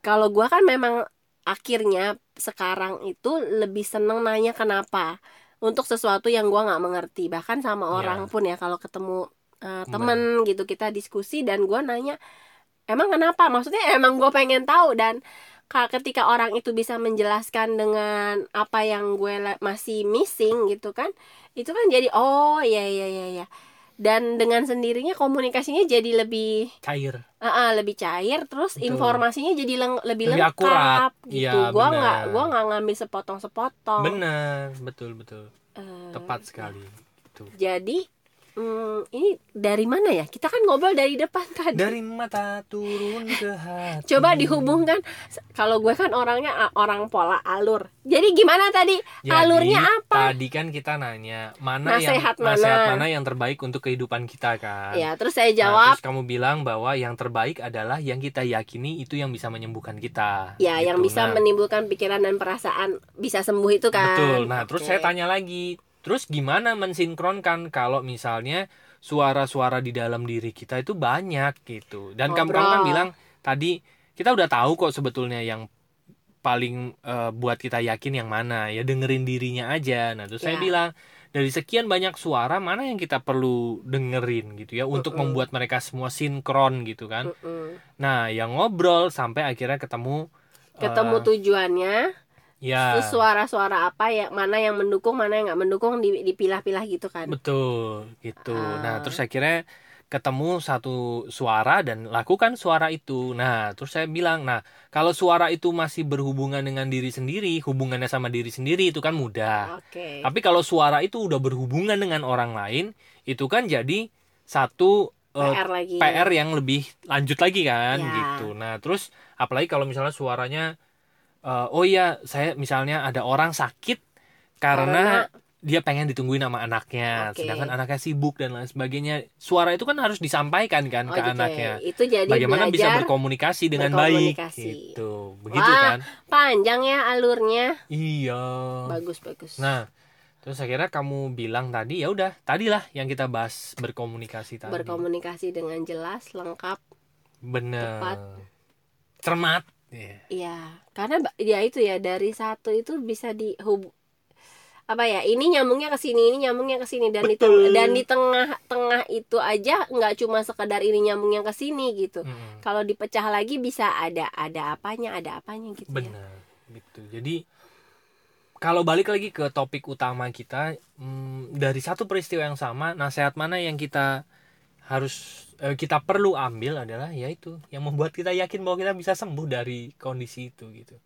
kalau 0.06 0.28
gua 0.34 0.50
kan 0.52 0.62
memang 0.66 1.06
akhirnya 1.46 2.18
sekarang 2.38 3.02
itu 3.10 3.30
lebih 3.62 3.82
seneng 3.86 4.22
nanya 4.26 4.54
kenapa 4.54 5.18
untuk 5.62 5.86
sesuatu 5.86 6.28
yang 6.30 6.50
gua 6.54 6.66
nggak 6.70 6.82
mengerti 6.86 7.30
bahkan 7.34 7.62
sama 7.62 7.86
Ya. 7.90 7.94
orang 8.02 8.20
pun 8.30 8.44
ya 8.46 8.58
kalau 8.58 8.78
ketemu 8.82 9.30
eh, 9.62 9.86
temen 9.90 10.20
gitu 10.50 10.64
kita 10.66 10.90
diskusi 10.94 11.46
dan 11.46 11.66
gua 11.70 11.82
nanya 11.86 12.18
emang 12.90 13.10
kenapa 13.14 13.48
maksudnya 13.54 13.94
emang 13.98 14.18
gua 14.22 14.30
pengen 14.34 14.66
tahu 14.66 14.98
dan 14.98 15.22
ketika 15.72 16.28
orang 16.28 16.52
itu 16.52 16.72
bisa 16.72 17.00
menjelaskan 17.00 17.80
dengan 17.80 18.44
apa 18.52 18.84
yang 18.84 19.16
gue 19.16 19.36
masih 19.60 20.04
missing 20.04 20.68
gitu 20.68 20.92
kan 20.92 21.08
itu 21.54 21.68
kan 21.68 21.86
jadi 21.88 22.12
oh 22.12 22.60
iya 22.60 22.84
iya 22.84 23.08
iya 23.08 23.26
iya 23.40 23.46
dan 23.96 24.42
dengan 24.42 24.66
sendirinya 24.66 25.14
komunikasinya 25.14 25.86
jadi 25.86 26.26
lebih 26.26 26.74
Cair. 26.82 27.22
ah, 27.38 27.48
ah, 27.48 27.70
lebih 27.72 27.94
cair 27.94 28.50
terus 28.50 28.74
Betul. 28.74 28.90
informasinya 28.90 29.54
jadi 29.54 29.74
leng- 29.78 30.02
lebih, 30.02 30.34
Lebih 30.34 30.42
lengkap 30.42 30.58
akurat. 30.58 31.14
gitu 31.30 31.58
gua 31.70 31.88
benar. 31.88 31.94
nggak 31.94 32.20
gua 32.34 32.44
nggak 32.50 32.66
ngambil 32.74 32.96
sepotong-sepotong 32.98 34.02
Benar, 34.02 34.74
betul 34.82 35.14
betul. 35.14 35.44
Eh, 35.78 36.10
Tepat 36.12 36.40
sekali. 36.44 36.82
Gitu. 37.30 37.46
jadi 37.56 37.98
hmm, 38.62 39.10
ini 39.12 39.30
dari 39.50 39.84
mana 39.84 40.10
ya 40.12 40.24
kita 40.24 40.46
kan 40.46 40.62
ngobrol 40.62 40.94
dari 40.94 41.16
depan 41.16 41.42
tadi 41.58 41.74
Dari 41.74 42.00
mata 42.00 42.62
turun 42.64 43.26
ke 43.26 43.50
hati. 43.50 44.06
coba 44.08 44.34
dihubungkan 44.34 45.02
kalau 45.52 45.80
gue 45.80 45.92
kan 45.92 46.12
orangnya 46.12 46.54
orang 46.74 47.08
pola 47.08 47.42
alur 47.42 47.90
jadi 48.02 48.32
gimana 48.32 48.70
tadi 48.70 48.98
Jadi, 49.22 49.30
alurnya 49.32 49.80
apa 49.80 50.32
Tadi 50.32 50.48
kan 50.48 50.70
kita 50.70 50.96
nanya 50.96 51.54
mana 51.58 51.98
Nasihat 51.98 52.34
yang 52.36 52.46
nasihat 52.48 52.80
mana? 52.80 52.92
mana 52.92 53.06
yang 53.08 53.22
terbaik 53.22 53.58
untuk 53.60 53.82
kehidupan 53.82 54.26
kita 54.26 54.58
kan. 54.58 54.94
ya 54.94 55.14
terus 55.14 55.34
saya 55.34 55.50
Nah, 55.52 55.58
jawab 55.60 55.94
terus 55.94 56.06
kamu 56.06 56.22
bilang 56.24 56.58
bahwa 56.62 56.94
yang 56.94 57.14
terbaik 57.14 57.60
adalah 57.60 57.98
yang 57.98 58.18
kita 58.18 58.42
yakini 58.42 59.00
itu 59.00 59.14
yang 59.14 59.30
bisa 59.30 59.48
menyembuhkan 59.48 59.98
kita. 59.98 60.56
ya 60.58 60.78
yang 60.80 60.98
Gitu. 60.98 61.08
bisa 61.08 61.22
Nah, 61.24 61.34
menimbulkan 61.34 61.86
pikiran 61.88 62.20
dan 62.20 62.36
perasaan 62.36 62.90
bisa 63.14 63.42
sembuh 63.42 63.72
itu 63.72 63.90
kan 63.90 64.14
Betul. 64.14 64.42
Nah, 64.46 64.62
terus 64.64 64.82
Oke. 64.82 64.88
saya 64.88 65.00
tanya 65.00 65.26
lagi, 65.26 65.78
terus 66.02 66.28
gimana 66.28 66.74
mensinkronkan 66.78 67.70
kalau 67.70 68.02
misalnya 68.02 68.68
suara-suara 69.02 69.82
di 69.82 69.90
dalam 69.90 70.26
diri 70.30 70.54
kita 70.54 70.82
itu 70.82 70.94
banyak 70.94 71.62
gitu. 71.66 72.14
Dan 72.14 72.34
kamu 72.38 72.50
kan 72.54 72.82
bilang 72.86 73.10
tadi 73.42 73.82
kita 74.14 74.34
udah 74.36 74.46
tahu 74.46 74.78
kok 74.78 74.94
sebetulnya 74.94 75.42
yang 75.42 75.66
paling 76.42 76.98
eh, 77.06 77.30
buat 77.34 77.58
kita 77.62 77.82
yakin 77.86 78.26
yang 78.26 78.30
mana 78.30 78.74
ya 78.74 78.82
dengerin 78.82 79.26
dirinya 79.26 79.74
aja. 79.74 80.14
Nah, 80.18 80.26
terus 80.26 80.42
saya 80.42 80.58
Ya. 80.58 80.62
bilang 80.62 80.90
dari 81.32 81.48
sekian 81.48 81.88
banyak 81.88 82.18
suara 82.20 82.60
mana 82.60 82.84
yang 82.90 83.00
kita 83.00 83.24
perlu 83.24 83.80
dengerin 83.88 84.60
gitu 84.60 84.84
ya 84.84 84.86
untuk 84.90 85.16
Mm-mm. 85.16 85.32
membuat 85.32 85.54
mereka 85.56 85.80
semua 85.80 86.10
sinkron 86.12 86.84
gitu 86.84 87.08
kan. 87.08 87.32
Mm-mm. 87.32 87.78
Nah, 88.02 88.28
yang 88.34 88.58
ngobrol 88.58 89.14
sampai 89.14 89.48
akhirnya 89.48 89.78
ketemu 89.78 90.28
ketemu 90.82 91.16
tujuannya 91.22 91.98
ya. 92.62 92.96
Terus 92.96 93.10
suara-suara 93.10 93.90
apa 93.90 94.14
ya 94.14 94.30
mana 94.30 94.62
yang 94.62 94.78
mendukung 94.78 95.18
mana 95.18 95.34
yang 95.36 95.52
nggak 95.52 95.62
mendukung 95.66 96.00
di- 96.00 96.22
dipilah-pilah 96.22 96.86
gitu 96.86 97.10
kan? 97.10 97.28
Betul 97.28 98.14
gitu. 98.22 98.54
Ah. 98.54 98.80
nah 98.80 98.96
terus 99.02 99.18
akhirnya 99.18 99.66
ketemu 100.12 100.60
satu 100.60 101.26
suara 101.32 101.82
dan 101.82 102.06
lakukan 102.06 102.60
suara 102.60 102.92
itu. 102.92 103.32
Nah 103.32 103.74
terus 103.74 103.96
saya 103.96 104.06
bilang 104.06 104.44
nah 104.46 104.62
kalau 104.94 105.16
suara 105.16 105.50
itu 105.50 105.72
masih 105.72 106.04
berhubungan 106.04 106.60
dengan 106.62 106.92
diri 106.92 107.10
sendiri 107.10 107.64
hubungannya 107.64 108.12
sama 108.12 108.28
diri 108.28 108.52
sendiri 108.54 108.92
itu 108.94 109.00
kan 109.00 109.16
mudah. 109.16 109.82
Oke. 109.82 110.22
Tapi 110.22 110.40
kalau 110.44 110.62
suara 110.62 111.00
itu 111.02 111.18
udah 111.18 111.40
berhubungan 111.40 111.96
dengan 111.96 112.28
orang 112.28 112.52
lain, 112.52 112.92
itu 113.24 113.48
kan 113.48 113.72
jadi 113.72 114.12
satu 114.44 115.16
eh, 115.32 115.56
PR 115.56 115.68
lagi. 115.72 115.96
PR 115.96 116.28
yang 116.28 116.50
lebih 116.60 116.84
lanjut 117.08 117.40
lagi 117.40 117.62
kan? 117.64 117.98
Ya. 118.04 118.12
gitu. 118.12 118.52
Nah, 118.52 118.84
terus 118.84 119.16
apalagi 119.40 119.72
kalau 119.72 119.88
misalnya 119.88 120.12
suaranya 120.12 120.76
eh, 121.42 121.68
oh 121.70 121.84
iya, 121.84 122.18
saya 122.24 122.54
misalnya 122.56 123.04
ada 123.04 123.22
orang 123.22 123.52
sakit 123.52 124.00
karena, 124.58 125.26
dia 125.62 125.78
pengen 125.86 126.10
ditungguin 126.10 126.42
sama 126.42 126.66
anaknya, 126.66 127.30
Oke. 127.30 127.46
sedangkan 127.46 127.70
anaknya 127.70 128.02
sibuk 128.02 128.34
dan 128.34 128.50
lain 128.50 128.66
sebagainya. 128.66 129.30
Suara 129.38 129.70
itu 129.78 129.86
kan 129.86 129.94
harus 130.02 130.18
disampaikan 130.18 130.90
kan 130.90 131.06
Oh, 131.06 131.14
ke 131.14 131.22
gitu. 131.22 131.34
anaknya. 131.38 131.72
itu 131.86 132.02
jadi 132.10 132.26
Bagaimana 132.26 132.66
bisa 132.74 132.90
berkomunikasi 132.98 133.70
dengan 133.70 133.94
baik 133.94 134.34
berkomunikasi. 134.34 134.66
gitu. 134.98 135.38
Begitu 135.46 135.70
Wah. 135.70 135.82
kan? 135.94 136.00
panjang 136.26 136.82
ya 136.82 137.00
alurnya 137.14 137.78
Iya. 137.94 138.42
bagus 138.90 139.22
bagus 139.22 139.62
Nah, 139.62 139.86
terus 140.42 140.58
akhirnya 140.58 140.90
kamu 140.90 141.38
bilang 141.38 141.70
tadi 141.70 142.02
ya 142.02 142.10
udah, 142.10 142.34
tadilah 142.42 142.82
yang 142.94 143.06
kita 143.06 143.30
bahas 143.30 143.78
berkomunikasi 143.78 144.58
tadi. 144.58 144.74
berkomunikasi 144.74 145.54
dengan 145.54 145.78
jelas 145.86 146.34
lengkap 146.34 146.82
Bener. 147.38 148.02
tepat. 148.02 148.18
Cermat. 149.22 149.62
Iya. 149.92 150.16
Iya, 150.32 150.56
karena 150.96 151.16
ya 151.36 151.60
itu 151.68 151.80
ya 151.84 152.00
dari 152.00 152.32
satu 152.32 152.72
itu 152.72 152.96
bisa 153.04 153.36
dihub 153.36 153.92
apa 154.92 155.08
ya 155.08 155.24
ini 155.24 155.56
nyambungnya 155.56 155.88
ke 155.88 155.96
sini 155.96 156.36
ini 156.36 156.38
nyambungnya 156.44 156.76
ke 156.84 156.88
sini 156.90 157.16
dan 157.16 157.24
Betul. 157.24 157.40
teng- 157.40 157.72
dan 157.72 157.90
di 157.96 158.04
tengah-tengah 158.04 159.08
itu 159.08 159.38
aja 159.40 159.88
nggak 159.88 160.14
cuma 160.20 160.44
sekedar 160.44 160.84
ini 160.84 161.00
nyambungnya 161.08 161.48
ke 161.48 161.54
sini 161.56 161.96
gitu 161.96 162.28
Mm-mm. 162.28 162.60
kalau 162.60 162.84
dipecah 162.84 163.24
lagi 163.32 163.56
bisa 163.56 163.88
ada 163.88 164.28
ada 164.36 164.76
apanya 164.76 165.16
ada 165.16 165.40
apanya 165.40 165.72
gitu 165.80 165.96
ya 165.96 166.12
Bener. 166.12 166.28
Gitu. 166.76 167.02
Jadi 167.08 167.36
kalau 168.62 168.86
balik 168.86 169.10
lagi 169.10 169.34
ke 169.34 169.50
topik 169.50 169.88
utama 169.90 170.28
kita 170.30 170.78
hmm, 171.02 171.56
dari 171.58 171.82
satu 171.82 172.06
peristiwa 172.06 172.46
yang 172.46 172.60
sama, 172.60 172.94
nasihat 172.94 173.34
mana 173.34 173.58
yang 173.58 173.74
kita 173.74 174.28
harus 174.86 175.48
kita 175.62 176.02
perlu 176.02 176.34
ambil 176.34 176.82
adalah 176.82 177.14
yaitu 177.14 177.62
yang 177.70 177.86
membuat 177.86 178.10
kita 178.10 178.34
yakin 178.34 178.66
bahwa 178.66 178.82
kita 178.82 178.94
bisa 178.98 179.14
sembuh 179.14 179.46
dari 179.46 179.94
kondisi 179.94 180.50
itu 180.50 180.66
gitu. 180.74 180.98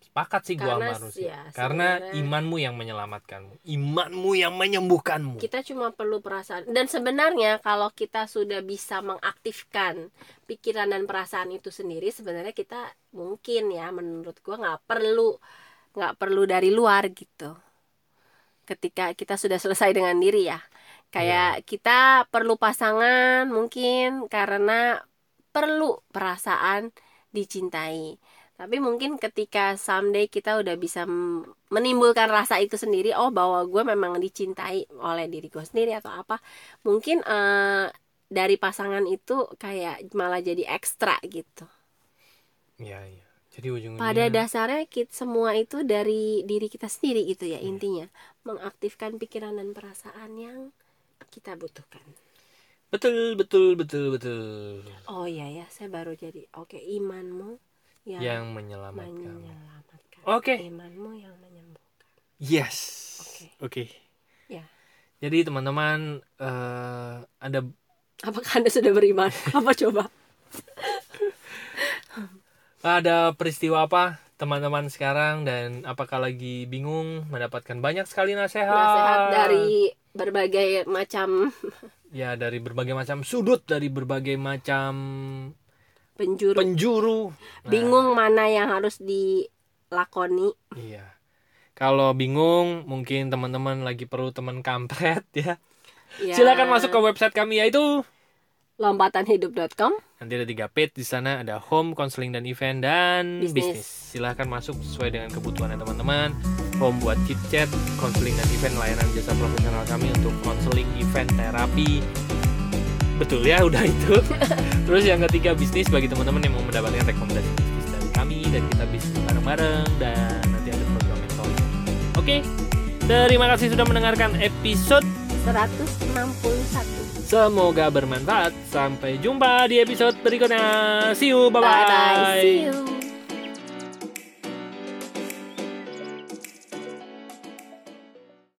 Sepakat 0.00 0.42
sih 0.42 0.56
gua 0.58 0.74
sama 0.80 0.96
Rusi. 0.98 1.28
ya, 1.28 1.38
Karena 1.54 2.00
imanmu 2.10 2.56
yang 2.58 2.74
menyelamatkanmu, 2.74 3.62
imanmu 3.62 4.30
yang 4.34 4.56
menyembuhkanmu. 4.58 5.38
kita 5.38 5.62
cuma 5.62 5.92
perlu 5.94 6.18
perasaan 6.18 6.66
dan 6.66 6.90
sebenarnya 6.90 7.60
kalau 7.62 7.92
kita 7.94 8.26
sudah 8.26 8.58
bisa 8.64 9.04
mengaktifkan 9.06 10.08
pikiran 10.50 10.90
dan 10.90 11.06
perasaan 11.06 11.54
itu 11.54 11.70
sendiri 11.70 12.10
sebenarnya 12.10 12.50
kita 12.50 12.90
mungkin 13.14 13.70
ya 13.70 13.92
menurut 13.94 14.40
gua 14.42 14.56
nggak 14.58 14.80
perlu 14.88 15.38
nggak 15.94 16.14
perlu 16.18 16.42
dari 16.48 16.70
luar 16.74 17.06
gitu 17.14 17.54
ketika 18.66 19.14
kita 19.14 19.34
sudah 19.38 19.58
selesai 19.62 19.94
dengan 19.94 20.14
diri 20.18 20.46
ya 20.46 20.58
kayak 21.14 21.66
kita 21.70 21.90
perlu 22.32 22.54
pasangan 22.64 23.42
mungkin 23.56 24.06
karena 24.34 24.72
perlu 25.54 25.84
perasaan 26.14 26.82
dicintai. 27.36 28.18
Tapi 28.58 28.76
mungkin 28.86 29.16
ketika 29.24 29.60
someday 29.86 30.26
kita 30.28 30.50
udah 30.60 30.76
bisa 30.84 31.00
menimbulkan 31.74 32.28
rasa 32.28 32.60
itu 32.64 32.76
sendiri 32.76 33.10
oh 33.16 33.30
bahwa 33.32 33.64
gue 33.72 33.82
memang 33.92 34.12
dicintai 34.24 34.84
oleh 35.00 35.26
diri 35.32 35.46
gue 35.54 35.64
sendiri 35.64 35.96
atau 35.96 36.12
apa 36.12 36.36
mungkin 36.86 37.24
eh, 37.24 37.86
dari 38.30 38.54
pasangan 38.60 39.04
itu 39.10 39.32
kayak 39.58 40.12
malah 40.14 40.40
jadi 40.44 40.62
ekstra 40.76 41.16
gitu. 41.26 41.64
Iya, 42.82 42.98
iya. 43.12 43.24
Jadi 43.54 43.68
ujung-ujungnya 43.76 44.00
pada 44.00 44.24
dasarnya 44.32 44.88
kita 44.88 45.12
semua 45.12 45.50
itu 45.62 45.84
dari 45.84 46.40
diri 46.48 46.66
kita 46.74 46.88
sendiri 46.94 47.20
gitu 47.32 47.44
ya 47.54 47.60
intinya. 47.60 48.06
Mengaktifkan 48.48 49.12
pikiran 49.20 49.54
dan 49.60 49.68
perasaan 49.76 50.30
yang 50.46 50.58
kita 51.28 51.58
butuhkan 51.60 52.02
betul 52.88 53.36
betul 53.36 53.76
betul 53.76 54.16
betul 54.16 54.82
oh 55.12 55.28
iya 55.28 55.46
ya 55.62 55.66
saya 55.68 55.92
baru 55.92 56.16
jadi 56.16 56.48
oke 56.56 56.80
imanmu 56.80 57.60
yang, 58.08 58.22
yang 58.24 58.44
menyelamatkan. 58.56 59.12
menyelamatkan 59.12 60.20
Oke. 60.24 60.56
imanmu 60.56 61.16
yang 61.20 61.36
menyembuhkan 61.40 61.90
Yes. 62.40 62.76
Oke. 63.20 63.46
Oke. 63.60 63.84
Ya. 64.48 64.64
Jadi 65.20 65.44
teman-teman 65.44 66.24
eh, 66.40 67.16
ada 67.20 67.60
apakah 68.24 68.52
anda 68.56 68.72
sudah 68.72 68.96
beriman 68.96 69.28
apa 69.60 69.72
coba 69.76 70.08
ada 72.80 73.36
peristiwa 73.36 73.84
apa 73.84 74.16
teman-teman 74.40 74.88
sekarang 74.88 75.44
dan 75.44 75.84
apakah 75.84 76.16
lagi 76.16 76.64
bingung 76.64 77.28
mendapatkan 77.28 77.76
banyak 77.76 78.08
sekali 78.08 78.32
nasihat, 78.32 78.72
nasihat 78.72 79.20
dari 79.28 79.92
berbagai 80.16 80.88
macam 80.88 81.52
ya 82.10 82.40
dari 82.40 82.56
berbagai 82.56 82.96
macam 82.96 83.20
sudut 83.20 83.60
dari 83.68 83.92
berbagai 83.92 84.40
macam 84.40 84.92
penjuru. 86.16 86.56
penjuru. 86.56 87.20
Nah, 87.36 87.68
bingung 87.68 88.16
mana 88.16 88.48
yang 88.48 88.72
harus 88.72 88.96
dilakoni. 88.96 90.56
Iya. 90.72 91.04
Kalau 91.76 92.16
bingung 92.16 92.88
mungkin 92.88 93.28
teman-teman 93.28 93.84
lagi 93.84 94.08
perlu 94.08 94.32
teman 94.32 94.64
kampret 94.64 95.24
ya. 95.36 95.60
Ya, 96.18 96.34
silakan 96.34 96.72
masuk 96.72 96.90
ke 96.90 96.98
website 96.98 97.36
kami 97.36 97.62
yaitu 97.62 98.02
lompatanhidup.com 98.80 99.92
nanti 100.18 100.32
ada 100.34 100.46
tiga 100.48 100.66
page 100.72 100.96
di 100.96 101.04
sana 101.04 101.44
ada 101.44 101.60
home 101.60 101.92
counseling 101.92 102.32
dan 102.32 102.48
event 102.48 102.80
dan 102.80 103.44
Bisnis. 103.44 103.76
bisnis. 103.76 103.86
Silahkan 104.10 104.48
masuk 104.50 104.74
sesuai 104.82 105.14
dengan 105.14 105.30
kebutuhannya 105.30 105.78
teman-teman. 105.78 106.34
Home 106.82 106.98
buat 106.98 107.14
chit 107.30 107.38
chat 107.52 107.70
counseling 108.02 108.34
dan 108.34 108.48
event 108.50 108.74
layanan 108.74 109.06
jasa 109.14 109.30
profesional 109.38 109.86
kami 109.86 110.10
untuk 110.18 110.34
counseling 110.42 110.88
event 110.98 111.30
terapi. 111.38 112.02
Betul 113.22 113.46
ya 113.46 113.62
udah 113.62 113.86
itu. 113.86 114.18
Terus 114.90 115.04
yang 115.06 115.22
ketiga 115.30 115.54
bisnis. 115.54 115.86
Bagi 115.86 116.10
teman-teman 116.10 116.42
yang 116.42 116.58
mau 116.58 116.64
mendapatkan 116.66 117.06
rekomendasi 117.06 117.48
bisnis 117.54 117.86
dari 117.94 118.08
kami 118.10 118.42
dan 118.50 118.62
kita 118.68 118.84
bisnis 118.90 119.16
bareng-bareng 119.24 119.86
dan 119.96 120.42
nanti 120.50 120.68
ada 120.74 120.84
program 120.92 121.18
mentoring 121.24 121.58
oke 122.20 122.36
terima 123.08 123.46
kasih 123.56 123.66
sudah 123.72 123.86
mendengarkan 123.88 124.30
episode 124.36 125.06
161 125.48 127.19
Semoga 127.30 127.86
bermanfaat. 127.94 128.50
Sampai 128.66 129.14
jumpa 129.22 129.70
di 129.70 129.78
episode 129.78 130.18
berikutnya. 130.18 131.14
See 131.14 131.30
you. 131.30 131.46
bye 131.54 131.62
bye 131.62 131.70
see 132.42 132.66
Bye-bye. 132.66 132.74
you 132.74 133.09